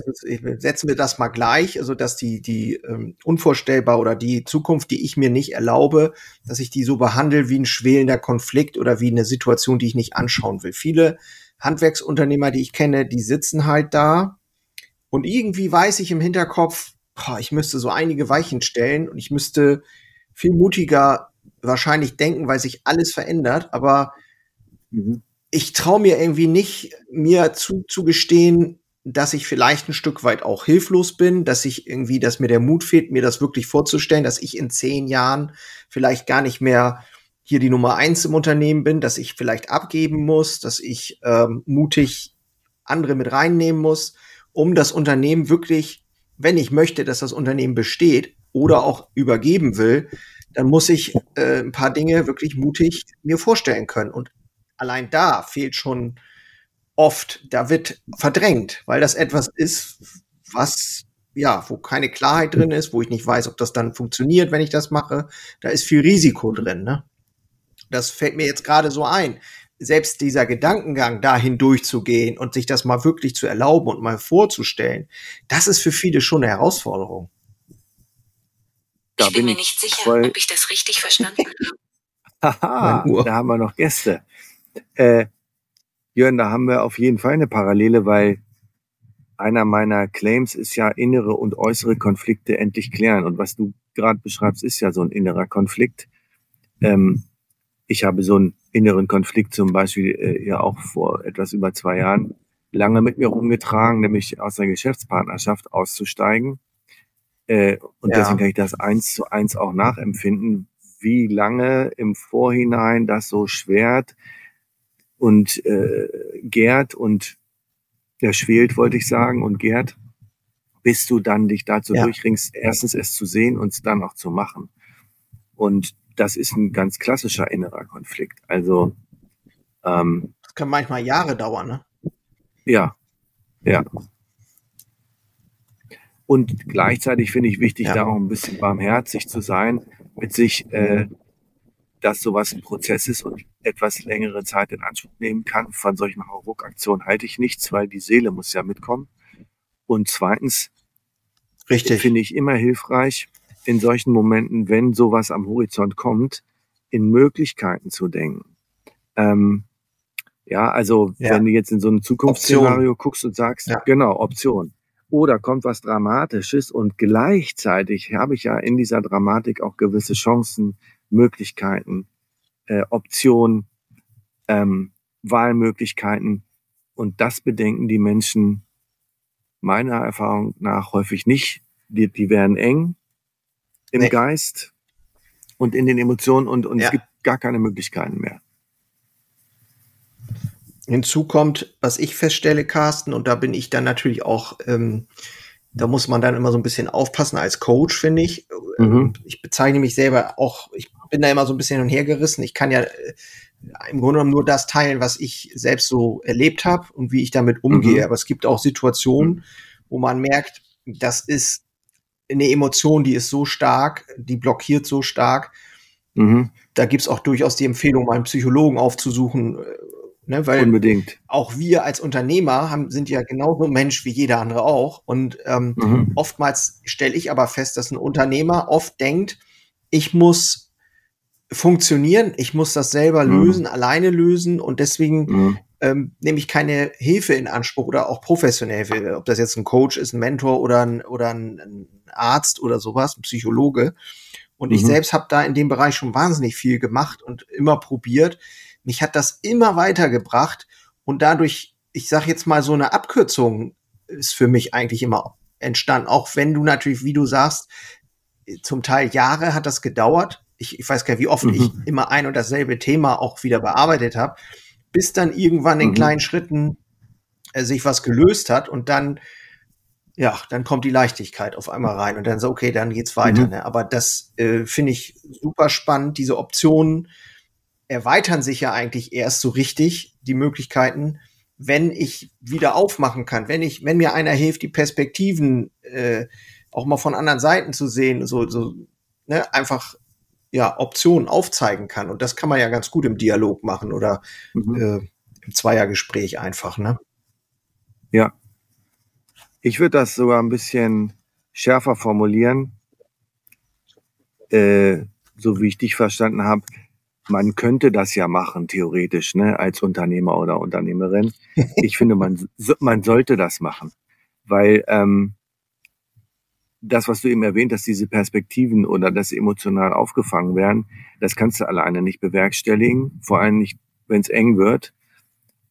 Setzen 0.60 0.88
wir 0.88 0.96
das 0.96 1.20
mal 1.20 1.28
gleich, 1.28 1.78
also 1.80 1.94
dass 1.94 2.16
die, 2.16 2.42
die 2.42 2.76
ähm, 2.76 3.18
unvorstellbar 3.24 4.00
oder 4.00 4.16
die 4.16 4.46
Zukunft, 4.46 4.92
die 4.92 5.04
ich 5.04 5.18
mir 5.18 5.30
nicht 5.30 5.54
erlaube, 5.54 6.14
dass 6.46 6.60
ich 6.60 6.70
die 6.70 6.84
so 6.84 6.98
behandle 6.98 7.50
wie 7.50 7.60
ein 7.60 7.66
schwelender 7.66 8.18
Konflikt 8.18 8.78
oder 8.78 9.00
wie 9.00 9.12
eine 9.12 9.26
Situation, 9.26 9.78
die 9.78 9.88
ich 9.88 9.96
nicht 9.96 10.16
anschauen 10.16 10.64
will. 10.64 10.74
Viele 10.74 11.18
Handwerksunternehmer, 11.60 12.52
die 12.52 12.62
ich 12.62 12.72
kenne, 12.72 13.06
die 13.06 13.22
sitzen 13.22 13.66
halt 13.66 13.94
da 13.94 14.40
und 15.10 15.26
irgendwie 15.26 15.72
weiß 15.72 16.00
ich 16.00 16.12
im 16.12 16.22
Hinterkopf, 16.22 16.94
boah, 17.16 17.40
ich 17.40 17.52
müsste 17.52 17.80
so 17.80 17.90
einige 17.90 18.30
Weichen 18.30 18.62
stellen 18.62 19.10
und 19.10 19.18
ich 19.18 19.32
müsste 19.32 19.84
viel 20.34 20.54
mutiger 20.54 21.29
wahrscheinlich 21.62 22.18
denken, 22.18 22.48
weil 22.48 22.60
sich 22.60 22.82
alles 22.84 23.14
verändert, 23.14 23.70
aber 23.74 24.14
mhm. 24.92 25.22
ich 25.52 25.74
traue 25.74 26.00
mir 26.00 26.20
irgendwie 26.20 26.48
nicht, 26.48 26.94
mir 27.12 27.54
zuzugestehen, 27.54 28.80
dass 29.04 29.34
ich 29.34 29.48
vielleicht 29.48 29.90
ein 29.90 29.94
Stück 29.94 30.24
weit 30.24 30.44
auch 30.44 30.66
hilflos 30.66 31.16
bin, 31.16 31.46
dass 31.46 31.66
ich 31.66 31.88
irgendwie, 31.88 32.20
dass 32.20 32.40
mir 32.40 32.48
der 32.48 32.60
Mut 32.60 32.84
fehlt, 32.84 33.12
mir 33.12 33.22
das 33.22 33.42
wirklich 33.42 33.66
vorzustellen, 33.66 34.24
dass 34.24 34.42
ich 34.42 34.58
in 34.58 34.70
zehn 34.70 35.08
Jahren 35.08 35.54
vielleicht 35.88 36.28
gar 36.28 36.42
nicht 36.42 36.62
mehr 36.62 37.04
hier 37.44 37.60
die 37.60 37.70
Nummer 37.70 37.96
eins 37.96 38.26
im 38.26 38.36
Unternehmen 38.36 38.84
bin, 38.84 39.02
dass 39.02 39.18
ich 39.18 39.34
vielleicht 39.34 39.72
abgeben 39.72 40.26
muss, 40.26 40.60
dass 40.60 40.80
ich 40.80 41.20
ähm, 41.24 41.64
mutig 41.66 42.36
andere 42.84 43.16
mit 43.16 43.32
reinnehmen 43.32 43.82
muss, 43.82 44.14
um 44.52 44.76
das 44.76 44.92
Unternehmen 44.92 45.50
wirklich, 45.50 46.04
wenn 46.38 46.58
ich 46.58 46.70
möchte, 46.70 47.06
dass 47.06 47.20
das 47.20 47.34
Unternehmen 47.34 47.74
besteht 47.74 48.36
oder 48.52 48.84
auch 48.84 49.08
übergeben 49.16 49.78
will, 49.78 50.10
dann 50.54 50.68
muss 50.68 50.90
ich 50.90 51.16
äh, 51.36 51.60
ein 51.60 51.72
paar 51.72 51.94
Dinge 51.94 52.28
wirklich 52.28 52.56
mutig 52.56 53.06
mir 53.24 53.38
vorstellen 53.38 53.88
können. 53.88 54.12
Und 54.12 54.32
allein 54.78 55.10
da 55.10 55.44
fehlt 55.44 55.76
schon 55.76 56.20
oft, 56.96 57.46
da 57.50 57.70
wird 57.70 58.02
verdrängt, 58.18 58.84
weil 58.86 59.00
das 59.00 59.16
etwas 59.16 59.50
ist, 59.56 60.24
was 60.52 61.06
ja, 61.36 61.64
wo 61.70 61.78
keine 61.78 62.10
Klarheit 62.10 62.56
drin 62.56 62.72
ist, 62.72 62.92
wo 62.92 63.02
ich 63.02 63.10
nicht 63.10 63.26
weiß, 63.26 63.48
ob 63.48 63.58
das 63.58 63.72
dann 63.72 63.94
funktioniert, 63.94 64.52
wenn 64.52 64.62
ich 64.62 64.70
das 64.70 64.92
mache. 64.92 65.28
Da 65.62 65.70
ist 65.70 65.86
viel 65.86 66.02
Risiko 66.02 66.52
drin. 66.52 66.84
Ne? 66.84 67.04
Das 67.90 68.10
fällt 68.10 68.36
mir 68.36 68.46
jetzt 68.46 68.64
gerade 68.64 68.92
so 68.92 69.06
ein. 69.06 69.40
Selbst 69.78 70.20
dieser 70.20 70.46
Gedankengang, 70.46 71.22
dahin 71.22 71.58
durchzugehen 71.58 72.38
und 72.38 72.54
sich 72.54 72.66
das 72.66 72.84
mal 72.84 73.06
wirklich 73.06 73.36
zu 73.36 73.48
erlauben 73.48 73.88
und 73.88 74.02
mal 74.02 74.18
vorzustellen, 74.18 75.08
das 75.48 75.68
ist 75.68 75.80
für 75.80 75.94
viele 75.94 76.20
schon 76.20 76.44
eine 76.44 76.52
Herausforderung. 76.52 77.30
Da 79.20 79.28
ich 79.28 79.34
bin, 79.34 79.46
bin 79.46 79.54
mir 79.54 79.58
nicht 79.58 79.80
sicher, 79.82 80.02
voll... 80.02 80.26
ob 80.26 80.38
ich 80.38 80.48
das 80.48 80.70
richtig 80.70 81.02
verstanden 81.02 81.44
habe. 81.46 81.54
Haha, 82.62 83.24
da 83.24 83.34
haben 83.34 83.48
wir 83.48 83.58
noch 83.58 83.76
Gäste. 83.76 84.24
Äh, 84.94 85.26
Jörn, 86.14 86.38
da 86.38 86.50
haben 86.50 86.66
wir 86.70 86.84
auf 86.84 86.98
jeden 87.00 87.18
Fall 87.18 87.34
eine 87.34 87.48
Parallele, 87.48 88.06
weil 88.06 88.42
einer 89.36 89.66
meiner 89.66 90.08
Claims 90.08 90.56
ist 90.56 90.78
ja 90.78 90.88
innere 90.88 91.34
und 91.34 91.58
äußere 91.58 91.98
Konflikte 91.98 92.58
endlich 92.58 92.92
klären. 92.92 93.26
Und 93.26 93.38
was 93.38 93.58
du 93.58 93.74
gerade 93.94 94.20
beschreibst, 94.20 94.64
ist 94.64 94.80
ja 94.80 94.94
so 94.94 95.02
ein 95.02 95.12
innerer 95.12 95.48
Konflikt. 95.48 96.08
Ähm, 96.80 97.26
ich 97.88 98.06
habe 98.06 98.24
so 98.24 98.38
einen 98.38 98.54
inneren 98.72 99.10
Konflikt 99.10 99.54
zum 99.54 99.74
Beispiel 99.74 100.12
äh, 100.12 100.48
ja 100.48 100.62
auch 100.62 100.80
vor 100.80 101.26
etwas 101.26 101.52
über 101.52 101.74
zwei 101.74 101.98
Jahren 101.98 102.36
lange 102.72 103.02
mit 103.02 103.18
mir 103.18 103.28
rumgetragen, 103.28 104.00
nämlich 104.00 104.40
aus 104.40 104.56
der 104.56 104.68
Geschäftspartnerschaft 104.68 105.74
auszusteigen. 105.74 106.60
Äh, 107.50 107.78
und 108.00 108.12
ja. 108.12 108.20
deswegen 108.20 108.38
kann 108.38 108.48
ich 108.48 108.54
das 108.54 108.76
eins 108.76 109.12
zu 109.12 109.26
eins 109.26 109.56
auch 109.56 109.74
nachempfinden, 109.74 110.68
wie 111.00 111.26
lange 111.26 111.90
im 111.98 112.14
Vorhinein 112.14 113.08
das 113.08 113.28
so 113.28 113.48
schwert 113.48 114.16
und 115.18 115.66
äh, 115.66 116.08
gärt 116.44 116.94
und 116.94 117.38
ja, 118.22 118.34
schwelt, 118.34 118.78
wollte 118.78 118.98
ich 118.98 119.08
sagen, 119.08 119.42
und 119.42 119.58
gärt, 119.58 119.98
bis 120.84 121.08
du 121.08 121.20
dann 121.20 121.48
dich 121.48 121.66
dazu 121.66 121.96
ja. 121.96 122.04
durchringst, 122.04 122.54
erstens 122.54 122.94
es 122.94 123.14
zu 123.14 123.26
sehen 123.26 123.58
und 123.58 123.84
dann 123.84 124.04
auch 124.04 124.14
zu 124.14 124.30
machen. 124.30 124.70
Und 125.56 125.96
das 126.16 126.36
ist 126.36 126.56
ein 126.56 126.72
ganz 126.72 127.00
klassischer 127.00 127.50
innerer 127.50 127.86
Konflikt. 127.86 128.42
Also 128.48 128.96
ähm, 129.84 130.36
das 130.44 130.54
kann 130.54 130.70
manchmal 130.70 131.04
Jahre 131.04 131.36
dauern, 131.36 131.68
ne? 131.68 131.86
Ja, 132.66 132.96
ja. 133.64 133.84
Und 136.30 136.68
gleichzeitig 136.68 137.32
finde 137.32 137.50
ich 137.50 137.60
wichtig, 137.60 137.88
ja. 137.88 137.96
da 137.96 138.06
auch 138.06 138.16
ein 138.16 138.28
bisschen 138.28 138.60
barmherzig 138.60 139.28
zu 139.28 139.42
sein 139.42 139.82
mit 140.16 140.32
sich, 140.32 140.72
äh, 140.72 141.08
dass 142.02 142.22
sowas 142.22 142.54
ein 142.54 142.62
Prozess 142.62 143.08
ist 143.08 143.24
und 143.24 143.44
etwas 143.64 144.04
längere 144.04 144.44
Zeit 144.44 144.72
in 144.72 144.84
Anspruch 144.84 145.10
nehmen 145.18 145.44
kann. 145.44 145.72
Von 145.72 145.98
solchen 145.98 146.28
Hauruck-Aktionen 146.28 147.04
halte 147.06 147.26
ich 147.26 147.40
nichts, 147.40 147.72
weil 147.72 147.88
die 147.88 148.00
Seele 148.00 148.30
muss 148.30 148.54
ja 148.54 148.62
mitkommen. 148.62 149.08
Und 149.88 150.08
zweitens 150.08 150.70
Richtig. 151.68 152.00
finde 152.00 152.20
ich 152.20 152.36
immer 152.36 152.54
hilfreich, 152.54 153.28
in 153.66 153.80
solchen 153.80 154.14
Momenten, 154.14 154.70
wenn 154.70 154.94
sowas 154.94 155.32
am 155.32 155.48
Horizont 155.48 155.96
kommt, 155.96 156.44
in 156.92 157.10
Möglichkeiten 157.10 157.90
zu 157.90 158.08
denken. 158.08 158.56
Ähm, 159.16 159.64
Ja, 160.46 160.70
also 160.70 161.16
ja. 161.18 161.32
wenn 161.32 161.46
du 161.46 161.50
jetzt 161.50 161.72
in 161.72 161.80
so 161.80 161.90
ein 161.90 162.04
Zukunftsszenario 162.04 162.96
guckst 162.96 163.26
und 163.26 163.36
sagst, 163.36 163.66
ja. 163.66 163.82
genau, 163.84 164.16
Option. 164.20 164.74
Oder 165.10 165.40
kommt 165.40 165.64
was 165.64 165.82
Dramatisches 165.82 166.70
und 166.72 166.98
gleichzeitig 166.98 168.14
habe 168.14 168.36
ich 168.36 168.44
ja 168.44 168.58
in 168.60 168.78
dieser 168.78 169.02
Dramatik 169.02 169.62
auch 169.62 169.76
gewisse 169.76 170.14
Chancen, 170.14 170.78
Möglichkeiten, 171.10 172.08
äh, 172.68 172.84
Optionen, 172.90 173.66
ähm, 174.48 174.92
Wahlmöglichkeiten. 175.24 176.44
Und 176.94 177.20
das 177.22 177.42
bedenken 177.42 177.88
die 177.88 177.98
Menschen 177.98 178.64
meiner 179.62 179.96
Erfahrung 179.96 180.54
nach 180.60 180.94
häufig 180.94 181.26
nicht. 181.26 181.64
Die, 181.88 182.08
die 182.08 182.30
werden 182.30 182.56
eng 182.56 182.96
im 183.92 184.02
nee. 184.02 184.10
Geist 184.10 184.74
und 185.58 185.74
in 185.74 185.88
den 185.88 185.98
Emotionen 185.98 186.48
und, 186.48 186.68
und 186.68 186.80
ja. 186.80 186.86
es 186.86 186.92
gibt 186.92 187.06
gar 187.24 187.40
keine 187.40 187.58
Möglichkeiten 187.58 188.20
mehr. 188.20 188.42
Hinzu 190.90 191.26
kommt, 191.26 191.78
was 191.82 192.00
ich 192.00 192.16
feststelle, 192.16 192.66
Carsten, 192.66 193.14
und 193.14 193.28
da 193.28 193.36
bin 193.36 193.54
ich 193.54 193.70
dann 193.70 193.84
natürlich 193.84 194.24
auch, 194.24 194.58
ähm, 194.66 195.08
da 195.72 195.88
muss 195.88 196.08
man 196.08 196.22
dann 196.22 196.36
immer 196.36 196.52
so 196.52 196.58
ein 196.58 196.64
bisschen 196.64 196.88
aufpassen 196.88 197.38
als 197.38 197.60
Coach, 197.60 197.98
finde 198.00 198.24
ich. 198.24 198.48
Mhm. 198.78 199.14
Ich 199.24 199.42
bezeichne 199.42 199.80
mich 199.80 199.96
selber 199.96 200.34
auch, 200.38 200.70
ich 200.74 200.92
bin 201.10 201.22
da 201.22 201.30
immer 201.30 201.46
so 201.46 201.54
ein 201.54 201.58
bisschen 201.58 201.78
hin 201.78 201.84
und 201.84 201.90
her 201.90 202.06
gerissen. 202.06 202.44
Ich 202.44 202.54
kann 202.54 202.72
ja 202.72 202.82
äh, 202.82 203.14
im 203.92 204.00
Grunde 204.00 204.20
genommen 204.20 204.32
nur 204.32 204.46
das 204.46 204.68
teilen, 204.68 205.00
was 205.00 205.20
ich 205.20 205.52
selbst 205.54 205.88
so 205.88 206.22
erlebt 206.24 206.66
habe 206.66 206.88
und 206.94 207.12
wie 207.12 207.24
ich 207.24 207.32
damit 207.32 207.64
umgehe. 207.64 208.00
Mhm. 208.00 208.04
Aber 208.04 208.16
es 208.16 208.26
gibt 208.26 208.46
auch 208.46 208.60
Situationen, 208.60 209.44
wo 209.90 210.00
man 210.00 210.20
merkt, 210.20 210.62
das 210.86 211.22
ist 211.22 211.64
eine 212.32 212.50
Emotion, 212.50 213.04
die 213.04 213.16
ist 213.16 213.30
so 213.30 213.46
stark, 213.46 214.06
die 214.18 214.38
blockiert 214.38 214.86
so 214.86 215.02
stark. 215.02 215.52
Mhm. 216.14 216.52
Da 216.74 216.86
gibt's 216.86 217.08
auch 217.08 217.20
durchaus 217.20 217.56
die 217.56 217.66
Empfehlung, 217.66 218.06
mal 218.06 218.16
einen 218.16 218.24
Psychologen 218.24 218.78
aufzusuchen, 218.78 219.60
äh, 219.60 219.64
ne, 220.30 220.48
weil 220.48 220.64
Unbedingt. 220.64 221.18
auch 221.28 221.58
wir 221.58 221.84
als 221.84 222.00
Unternehmer 222.00 222.70
haben, 222.70 222.92
sind 222.92 223.10
ja 223.10 223.24
genauso 223.24 223.68
Mensch 223.68 224.06
wie 224.06 224.12
jeder 224.12 224.40
andere 224.40 224.64
auch. 224.64 225.02
Und 225.06 225.40
ähm, 225.46 225.74
mhm. 225.76 226.12
oftmals 226.16 226.82
stelle 226.84 227.16
ich 227.16 227.32
aber 227.32 227.48
fest, 227.48 227.76
dass 227.78 227.92
ein 227.92 227.98
Unternehmer 227.98 228.68
oft 228.70 229.00
denkt, 229.00 229.40
ich 229.90 230.14
muss 230.14 230.72
funktionieren. 231.52 232.34
Ich 232.38 232.54
muss 232.54 232.74
das 232.74 232.92
selber 232.92 233.26
mhm. 233.26 233.44
lösen, 233.44 233.68
alleine 233.68 234.12
lösen 234.12 234.62
und 234.62 234.80
deswegen 234.80 235.26
mhm. 235.26 235.58
ähm, 235.82 236.12
nehme 236.20 236.38
ich 236.38 236.48
keine 236.48 236.92
Hilfe 236.98 237.34
in 237.34 237.48
Anspruch 237.48 237.88
oder 237.88 238.08
auch 238.08 238.22
professionell 238.22 238.86
Hilfe, 238.86 239.18
ob 239.18 239.26
das 239.26 239.40
jetzt 239.40 239.58
ein 239.58 239.64
Coach 239.64 239.98
ist, 239.98 240.14
ein 240.14 240.20
Mentor 240.20 240.62
oder 240.62 240.86
ein, 240.86 241.02
oder 241.02 241.34
ein 241.34 241.88
Arzt 242.14 242.62
oder 242.62 242.80
sowas, 242.80 243.18
ein 243.18 243.24
Psychologe. 243.24 243.96
Und 244.58 244.70
mhm. 244.70 244.76
ich 244.76 244.86
selbst 244.86 245.12
habe 245.12 245.26
da 245.28 245.42
in 245.42 245.56
dem 245.56 245.70
Bereich 245.70 245.96
schon 245.96 246.14
wahnsinnig 246.14 246.56
viel 246.56 246.78
gemacht 246.78 247.24
und 247.24 247.48
immer 247.50 247.80
probiert. 247.80 248.38
Mich 248.84 249.02
hat 249.02 249.16
das 249.16 249.40
immer 249.42 249.76
weitergebracht 249.76 250.68
und 251.06 251.22
dadurch, 251.22 251.76
ich 251.92 252.10
sage 252.10 252.28
jetzt 252.28 252.48
mal, 252.48 252.64
so 252.64 252.74
eine 252.74 252.94
Abkürzung 252.94 253.76
ist 254.08 254.34
für 254.34 254.48
mich 254.48 254.74
eigentlich 254.74 255.04
immer 255.04 255.38
entstanden. 255.60 256.08
Auch 256.08 256.36
wenn 256.36 256.54
du 256.54 256.64
natürlich, 256.64 257.04
wie 257.04 257.14
du 257.14 257.26
sagst, 257.26 257.70
zum 258.64 258.82
Teil 258.82 259.10
Jahre 259.10 259.54
hat 259.54 259.66
das 259.66 259.82
gedauert, 259.82 260.44
ich, 260.58 260.80
ich 260.80 260.88
weiß 260.88 261.06
gar 261.06 261.14
nicht, 261.14 261.22
wie 261.22 261.28
oft 261.28 261.46
mhm. 261.46 261.54
ich 261.54 261.72
immer 261.86 262.12
ein 262.12 262.26
und 262.26 262.36
dasselbe 262.36 262.80
Thema 262.80 263.20
auch 263.20 263.44
wieder 263.44 263.60
bearbeitet 263.60 264.16
habe, 264.16 264.36
bis 264.92 265.14
dann 265.14 265.34
irgendwann 265.34 265.80
in 265.80 265.90
mhm. 265.90 265.96
kleinen 265.96 266.20
Schritten 266.20 266.78
äh, 267.54 267.64
sich 267.64 267.86
was 267.86 268.04
gelöst 268.04 268.50
hat 268.50 268.70
und 268.70 268.90
dann, 268.90 269.20
ja, 270.16 270.38
dann 270.50 270.64
kommt 270.64 270.86
die 270.86 270.90
Leichtigkeit 270.90 271.56
auf 271.56 271.70
einmal 271.70 271.96
rein 271.96 272.18
und 272.18 272.28
dann 272.28 272.40
so, 272.40 272.50
okay, 272.50 272.72
dann 272.72 272.92
geht's 272.92 273.16
weiter. 273.16 273.44
Mhm. 273.44 273.50
Ne? 273.50 273.66
Aber 273.66 273.84
das 273.84 274.34
äh, 274.36 274.66
finde 274.66 274.92
ich 274.92 275.16
super 275.42 275.70
spannend. 275.70 276.18
Diese 276.18 276.38
Optionen 276.38 277.08
erweitern 277.90 278.42
sich 278.42 278.62
ja 278.62 278.72
eigentlich 278.72 279.12
erst 279.12 279.42
so 279.42 279.50
richtig, 279.50 280.16
die 280.22 280.36
Möglichkeiten, 280.36 281.20
wenn 281.58 281.92
ich 281.92 282.32
wieder 282.40 282.76
aufmachen 282.76 283.26
kann, 283.26 283.50
wenn 283.50 283.62
ich, 283.62 283.84
wenn 283.84 283.98
mir 283.98 284.14
einer 284.14 284.32
hilft, 284.32 284.62
die 284.62 284.70
Perspektiven 284.70 285.72
äh, 285.82 286.28
auch 286.72 286.86
mal 286.86 286.98
von 286.98 287.16
anderen 287.16 287.40
Seiten 287.42 287.74
zu 287.74 287.88
sehen, 287.88 288.26
so, 288.26 288.48
so 288.48 288.76
ne, 289.26 289.54
einfach 289.54 289.96
ja, 290.52 290.80
Optionen 290.80 291.28
aufzeigen 291.28 291.88
kann. 291.88 292.10
Und 292.10 292.22
das 292.22 292.36
kann 292.36 292.48
man 292.48 292.60
ja 292.60 292.70
ganz 292.70 292.92
gut 292.92 293.06
im 293.06 293.18
Dialog 293.18 293.64
machen 293.64 293.92
oder 293.92 294.22
mhm. 294.54 294.76
äh, 294.76 295.08
im 295.46 295.54
Zweiergespräch 295.54 296.40
einfach, 296.40 296.78
ne? 296.78 297.00
Ja. 298.12 298.34
Ich 299.62 299.80
würde 299.80 299.98
das 299.98 300.16
sogar 300.16 300.42
ein 300.42 300.50
bisschen 300.50 301.14
schärfer 301.52 301.96
formulieren, 301.96 302.72
äh, 304.50 305.04
so 305.36 305.60
wie 305.60 305.68
ich 305.68 305.78
dich 305.78 305.96
verstanden 305.96 306.44
habe. 306.44 306.62
Man 307.30 307.56
könnte 307.56 307.92
das 307.92 308.16
ja 308.16 308.28
machen, 308.28 308.68
theoretisch, 308.68 309.36
ne, 309.36 309.60
als 309.60 309.82
Unternehmer 309.82 310.38
oder 310.38 310.60
Unternehmerin. 310.60 311.32
Ich 311.76 311.98
finde, 311.98 312.16
man, 312.16 312.50
man 312.80 313.04
sollte 313.04 313.38
das 313.38 313.60
machen. 313.60 313.92
Weil 314.46 314.84
ähm, 314.88 315.36
das, 316.82 317.08
was 317.08 317.22
du 317.22 317.28
eben 317.28 317.44
erwähnt 317.44 317.74
hast, 317.74 317.86
diese 317.88 318.08
Perspektiven 318.08 318.86
oder 318.86 319.12
das 319.12 319.32
emotional 319.32 319.94
aufgefangen 319.94 320.56
werden, 320.56 320.88
das 321.20 321.36
kannst 321.36 321.60
du 321.60 321.68
alleine 321.68 322.02
nicht 322.02 322.20
bewerkstelligen, 322.20 323.20
vor 323.22 323.40
allem 323.42 323.60
nicht, 323.60 323.78
wenn 324.08 324.22
es 324.22 324.30
eng 324.30 324.58
wird. 324.58 324.94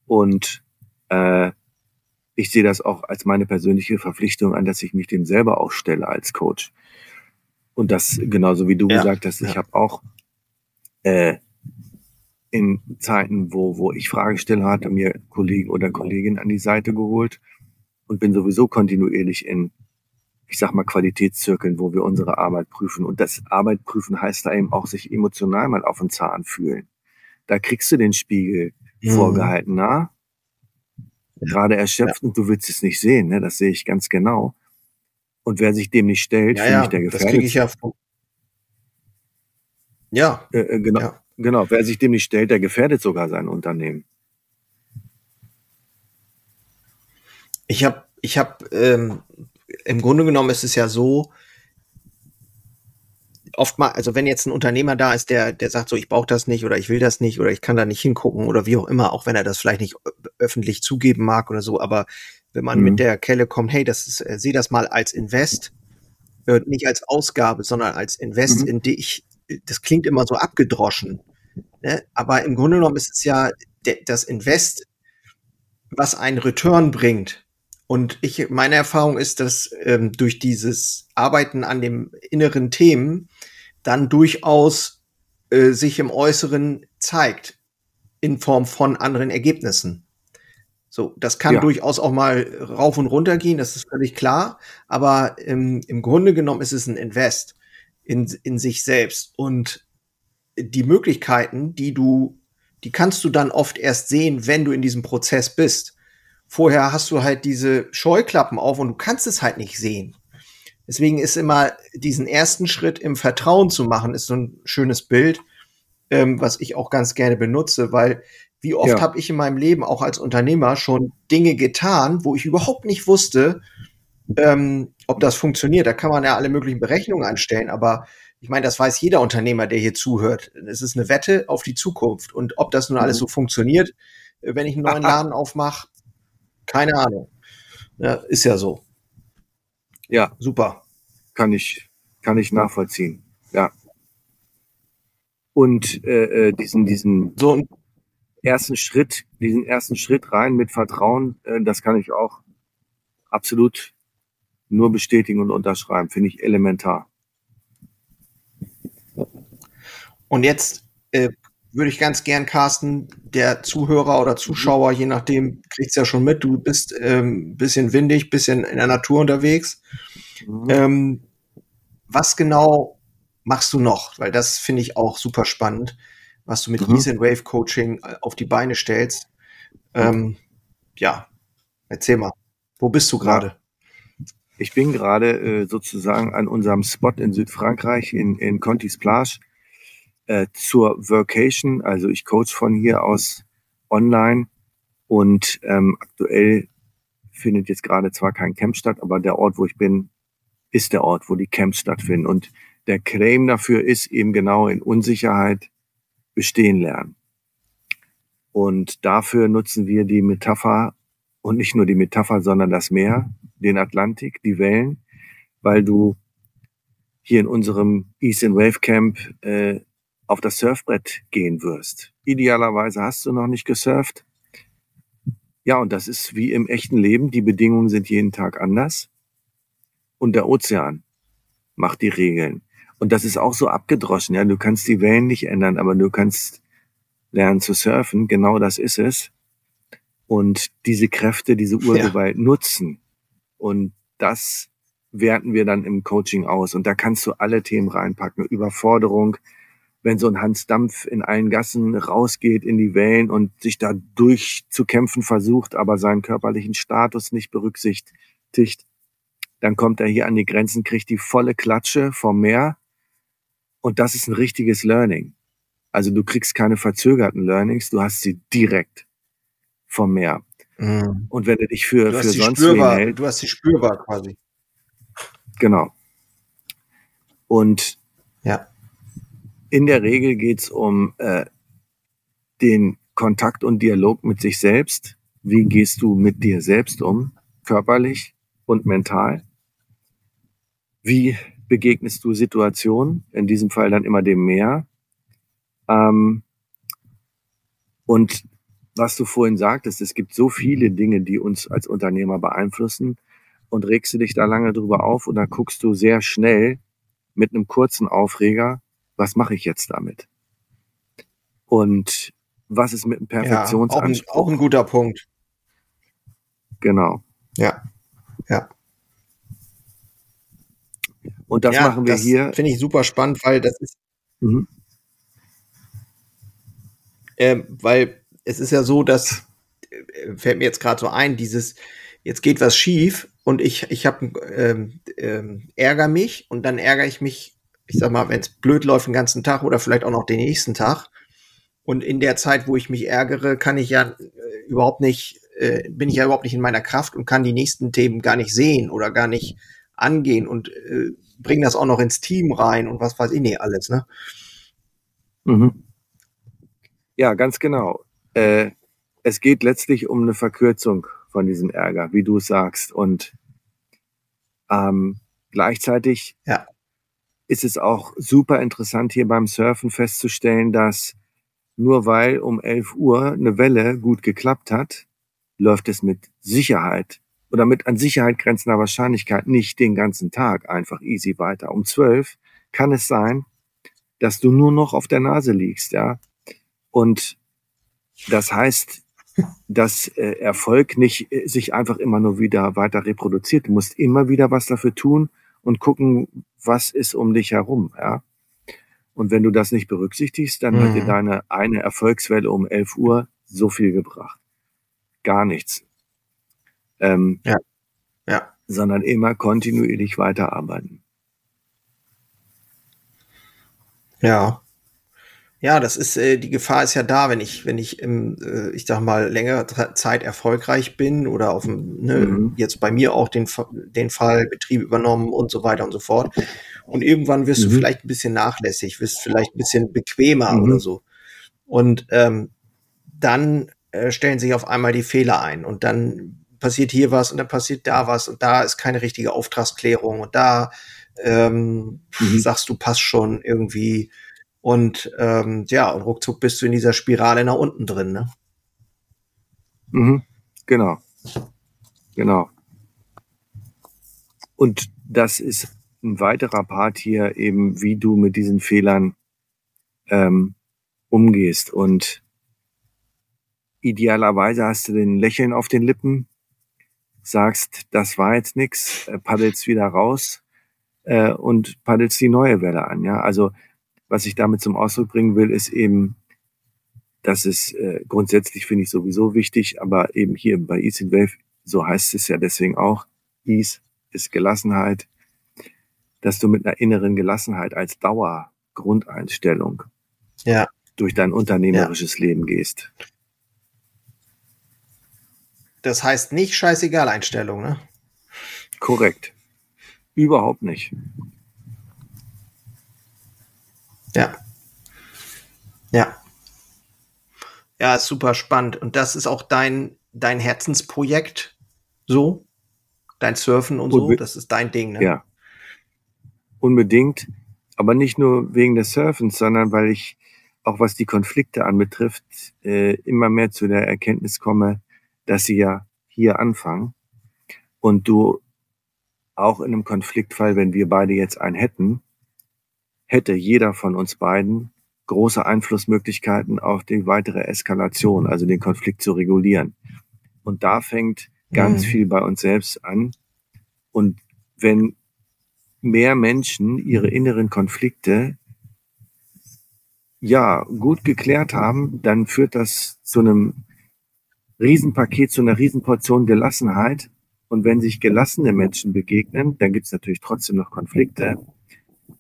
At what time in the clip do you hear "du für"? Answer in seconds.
272.12-272.28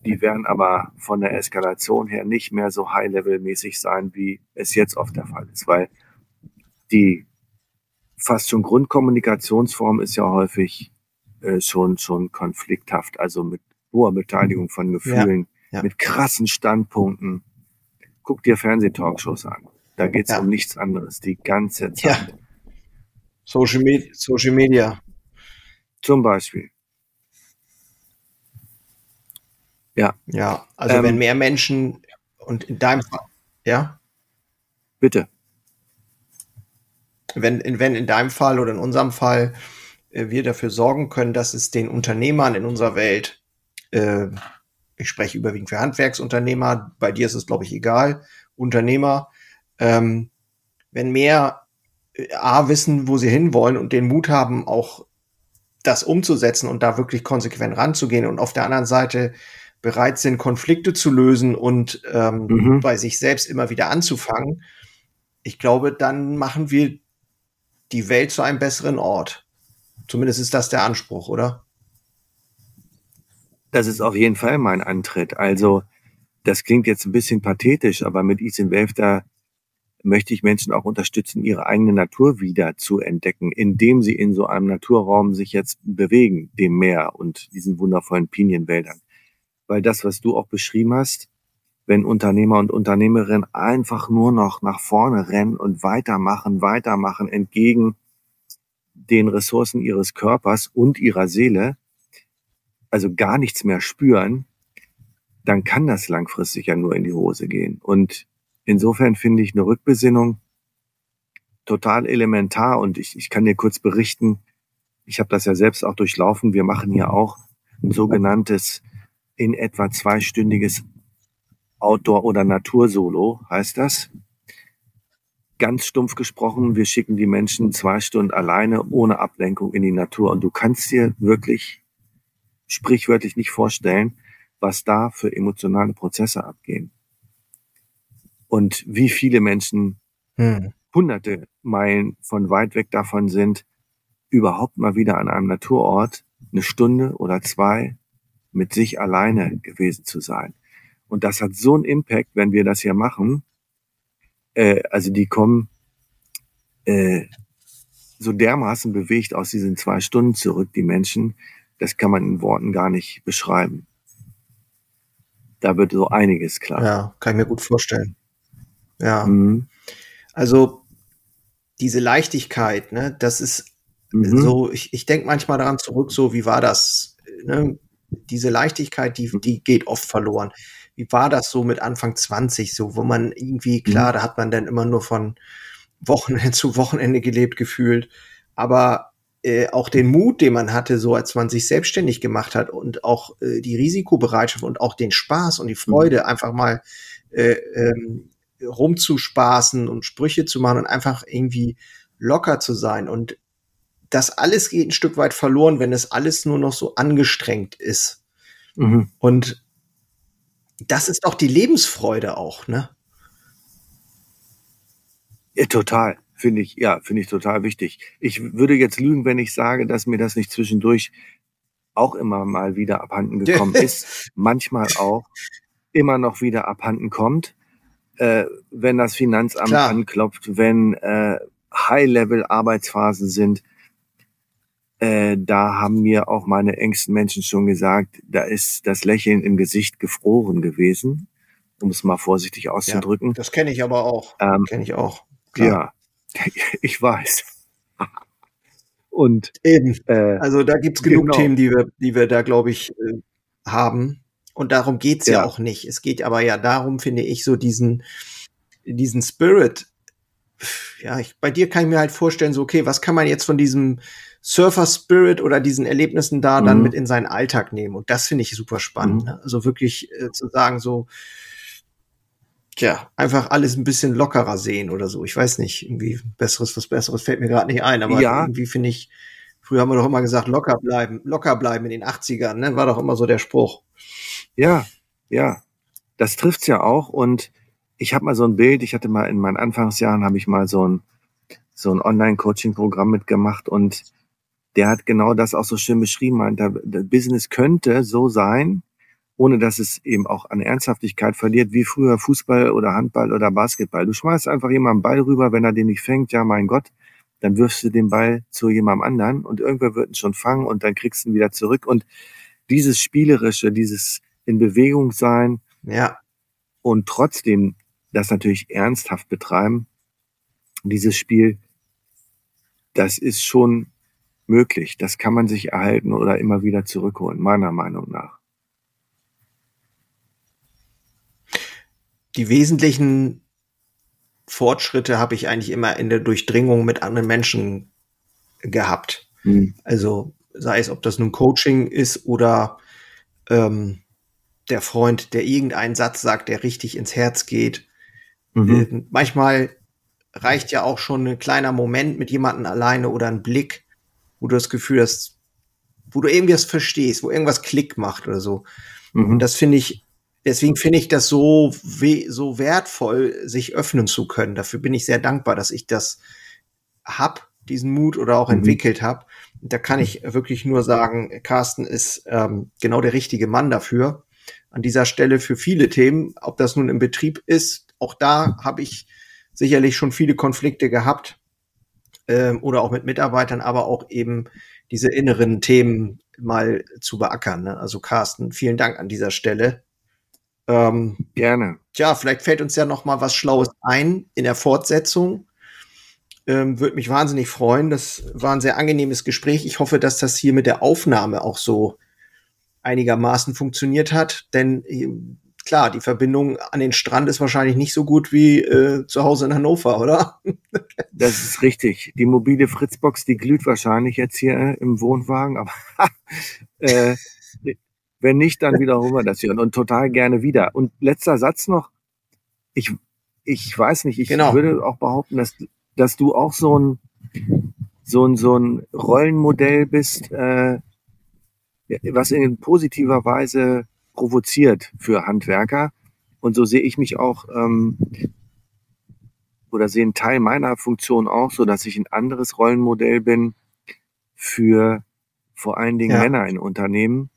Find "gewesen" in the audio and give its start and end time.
149.58-150.04, 240.60-241.28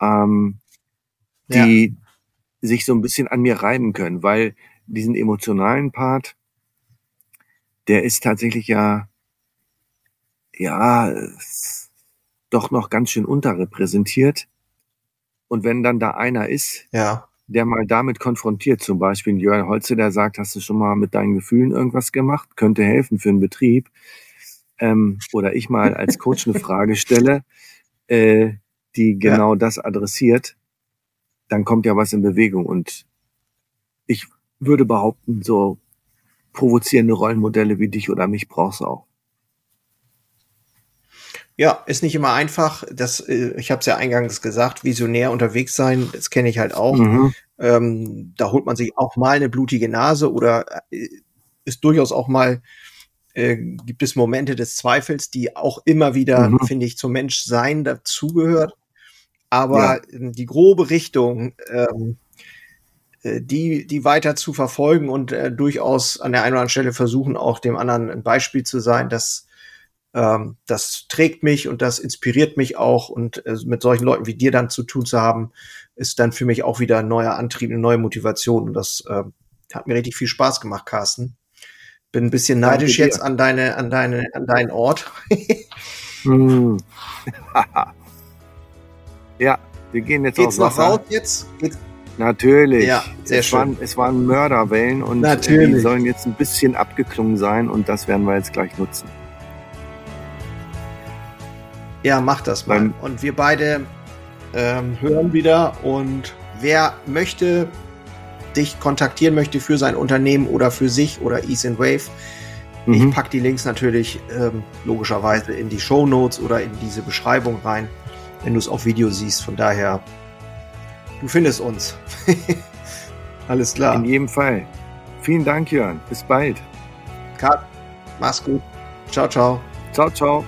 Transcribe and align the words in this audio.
ähm, 0.00 0.60
die 1.48 1.96
ja. 1.96 2.68
sich 2.68 2.84
so 2.84 2.94
ein 2.94 3.00
bisschen 3.00 3.26
an 3.26 3.40
mir 3.40 3.56
reiben 3.56 3.92
können, 3.92 4.22
weil 4.22 4.54
diesen 4.86 5.16
emotionalen 5.16 5.90
Part, 5.90 6.36
der 7.88 8.04
ist 8.04 8.22
tatsächlich 8.22 8.68
ja, 8.68 9.08
ja, 10.54 11.12
doch 12.48 12.70
noch 12.70 12.90
ganz 12.90 13.10
schön 13.10 13.24
unterrepräsentiert. 13.24 14.46
Und 15.50 15.64
wenn 15.64 15.82
dann 15.82 15.98
da 15.98 16.12
einer 16.12 16.48
ist, 16.48 16.86
ja. 16.92 17.26
der 17.48 17.64
mal 17.64 17.84
damit 17.84 18.20
konfrontiert, 18.20 18.80
zum 18.82 19.00
Beispiel 19.00 19.36
Jörn 19.36 19.66
Holze, 19.66 19.96
der 19.96 20.12
sagt, 20.12 20.38
hast 20.38 20.54
du 20.54 20.60
schon 20.60 20.78
mal 20.78 20.94
mit 20.94 21.12
deinen 21.12 21.34
Gefühlen 21.34 21.72
irgendwas 21.72 22.12
gemacht, 22.12 22.56
könnte 22.56 22.84
helfen 22.84 23.18
für 23.18 23.30
einen 23.30 23.40
Betrieb, 23.40 23.90
ähm, 24.78 25.18
oder 25.32 25.56
ich 25.56 25.68
mal 25.68 25.92
als 25.94 26.18
Coach 26.20 26.46
eine 26.46 26.56
Frage 26.60 26.94
stelle, 26.94 27.42
äh, 28.06 28.52
die 28.94 29.18
genau 29.18 29.54
ja. 29.54 29.58
das 29.58 29.80
adressiert, 29.80 30.56
dann 31.48 31.64
kommt 31.64 31.84
ja 31.84 31.96
was 31.96 32.12
in 32.12 32.22
Bewegung. 32.22 32.64
Und 32.64 33.04
ich 34.06 34.28
würde 34.60 34.84
behaupten, 34.84 35.42
so 35.42 35.78
provozierende 36.52 37.14
Rollenmodelle 37.14 37.80
wie 37.80 37.88
dich 37.88 38.08
oder 38.08 38.28
mich 38.28 38.46
brauchst 38.46 38.82
du 38.82 38.84
auch. 38.84 39.09
Ja, 41.60 41.82
ist 41.84 42.02
nicht 42.02 42.14
immer 42.14 42.32
einfach. 42.32 42.84
Das, 42.90 43.20
äh, 43.20 43.52
ich 43.58 43.70
habe 43.70 43.80
es 43.80 43.86
ja 43.86 43.96
eingangs 43.96 44.40
gesagt, 44.40 44.82
visionär 44.82 45.30
unterwegs 45.30 45.76
sein, 45.76 46.08
das 46.14 46.30
kenne 46.30 46.48
ich 46.48 46.58
halt 46.58 46.72
auch. 46.72 46.96
Mhm. 46.96 47.34
Ähm, 47.58 48.32
da 48.38 48.50
holt 48.50 48.64
man 48.64 48.76
sich 48.76 48.96
auch 48.96 49.16
mal 49.16 49.36
eine 49.36 49.50
blutige 49.50 49.90
Nase 49.90 50.32
oder 50.32 50.64
äh, 50.90 51.08
ist 51.66 51.84
durchaus 51.84 52.12
auch 52.12 52.28
mal, 52.28 52.62
äh, 53.34 53.56
gibt 53.84 54.02
es 54.02 54.16
Momente 54.16 54.56
des 54.56 54.74
Zweifels, 54.74 55.28
die 55.28 55.54
auch 55.54 55.82
immer 55.84 56.14
wieder, 56.14 56.48
mhm. 56.48 56.60
finde 56.60 56.86
ich, 56.86 56.96
zum 56.96 57.12
Menschsein 57.12 57.84
dazugehört. 57.84 58.72
Aber 59.50 60.00
ja. 60.10 60.30
die 60.30 60.46
grobe 60.46 60.88
Richtung, 60.88 61.52
ähm, 61.70 62.16
äh, 63.22 63.42
die, 63.42 63.86
die 63.86 64.02
weiter 64.02 64.34
zu 64.34 64.54
verfolgen 64.54 65.10
und 65.10 65.30
äh, 65.32 65.52
durchaus 65.52 66.22
an 66.22 66.32
der 66.32 66.40
einen 66.40 66.54
oder 66.54 66.60
anderen 66.62 66.70
Stelle 66.70 66.94
versuchen, 66.94 67.36
auch 67.36 67.58
dem 67.58 67.76
anderen 67.76 68.08
ein 68.08 68.22
Beispiel 68.22 68.62
zu 68.62 68.80
sein, 68.80 69.10
dass 69.10 69.46
ähm, 70.14 70.56
das 70.66 71.06
trägt 71.08 71.42
mich 71.42 71.68
und 71.68 71.82
das 71.82 71.98
inspiriert 71.98 72.56
mich 72.56 72.76
auch 72.76 73.08
und 73.08 73.44
äh, 73.46 73.56
mit 73.64 73.82
solchen 73.82 74.04
Leuten 74.04 74.26
wie 74.26 74.34
dir 74.34 74.50
dann 74.50 74.70
zu 74.70 74.82
tun 74.82 75.06
zu 75.06 75.20
haben, 75.20 75.52
ist 75.94 76.18
dann 76.18 76.32
für 76.32 76.44
mich 76.44 76.64
auch 76.64 76.80
wieder 76.80 76.98
ein 76.98 77.08
neuer 77.08 77.34
Antrieb, 77.34 77.70
eine 77.70 77.78
neue 77.78 77.98
Motivation 77.98 78.64
und 78.64 78.74
das 78.74 79.04
äh, 79.08 79.22
hat 79.72 79.86
mir 79.86 79.94
richtig 79.94 80.16
viel 80.16 80.26
Spaß 80.26 80.60
gemacht, 80.60 80.86
Carsten. 80.86 81.36
Bin 82.12 82.24
ein 82.24 82.30
bisschen 82.30 82.58
neidisch 82.58 82.98
jetzt 82.98 83.22
an 83.22 83.36
deine, 83.36 83.76
an 83.76 83.88
deine, 83.88 84.26
an 84.32 84.46
deinen 84.46 84.72
Ort. 84.72 85.12
hm. 86.22 86.78
ja, 89.38 89.58
wir 89.92 90.00
gehen 90.00 90.24
jetzt 90.24 90.36
Geht's 90.36 90.58
noch 90.58 90.76
raus 90.76 91.00
jetzt? 91.08 91.46
Geht's 91.58 91.78
Natürlich. 92.18 92.86
Ja, 92.86 93.04
sehr 93.24 93.38
es 93.38 93.46
schön. 93.46 93.58
Waren, 93.58 93.76
es 93.80 93.96
waren 93.96 94.26
Mörderwellen 94.26 95.02
und 95.02 95.20
Natürlich. 95.20 95.76
die 95.76 95.80
sollen 95.80 96.04
jetzt 96.04 96.26
ein 96.26 96.34
bisschen 96.34 96.74
abgeklungen 96.74 97.36
sein 97.36 97.70
und 97.70 97.88
das 97.88 98.08
werden 98.08 98.24
wir 98.24 98.36
jetzt 98.36 98.52
gleich 98.52 98.76
nutzen. 98.76 99.08
Ja, 102.02 102.20
mach 102.20 102.40
das 102.40 102.66
mal. 102.66 102.78
Beim 102.78 102.94
und 103.00 103.22
wir 103.22 103.34
beide 103.34 103.86
ähm, 104.54 104.96
hören 105.00 105.32
wieder. 105.32 105.72
Und 105.82 106.34
wer 106.60 106.94
möchte, 107.06 107.68
dich 108.56 108.78
kontaktieren 108.80 109.34
möchte 109.34 109.60
für 109.60 109.78
sein 109.78 109.94
Unternehmen 109.94 110.46
oder 110.46 110.70
für 110.70 110.88
sich 110.88 111.20
oder 111.20 111.44
Ease 111.44 111.68
and 111.68 111.78
Wave, 111.78 112.02
mhm. 112.86 112.94
ich 112.94 113.14
pack 113.14 113.30
die 113.30 113.40
Links 113.40 113.64
natürlich 113.64 114.20
ähm, 114.36 114.62
logischerweise 114.84 115.52
in 115.52 115.68
die 115.68 115.80
Show 115.80 116.06
Notes 116.06 116.40
oder 116.40 116.62
in 116.62 116.70
diese 116.82 117.02
Beschreibung 117.02 117.58
rein, 117.64 117.88
wenn 118.44 118.54
du 118.54 118.58
es 118.58 118.68
auf 118.68 118.84
Video 118.84 119.10
siehst. 119.10 119.44
Von 119.44 119.56
daher, 119.56 120.00
du 121.20 121.28
findest 121.28 121.60
uns. 121.60 121.96
Alles 123.48 123.74
klar. 123.74 123.96
In 123.96 124.04
jedem 124.04 124.28
Fall. 124.28 124.64
Vielen 125.22 125.44
Dank, 125.44 125.70
Jörn. 125.70 126.00
Bis 126.08 126.22
bald. 126.22 126.56
Kat, 127.36 127.64
mach's 128.20 128.42
gut. 128.42 128.62
Ciao, 129.10 129.28
ciao. 129.28 129.60
Ciao, 129.92 130.08
ciao. 130.10 130.44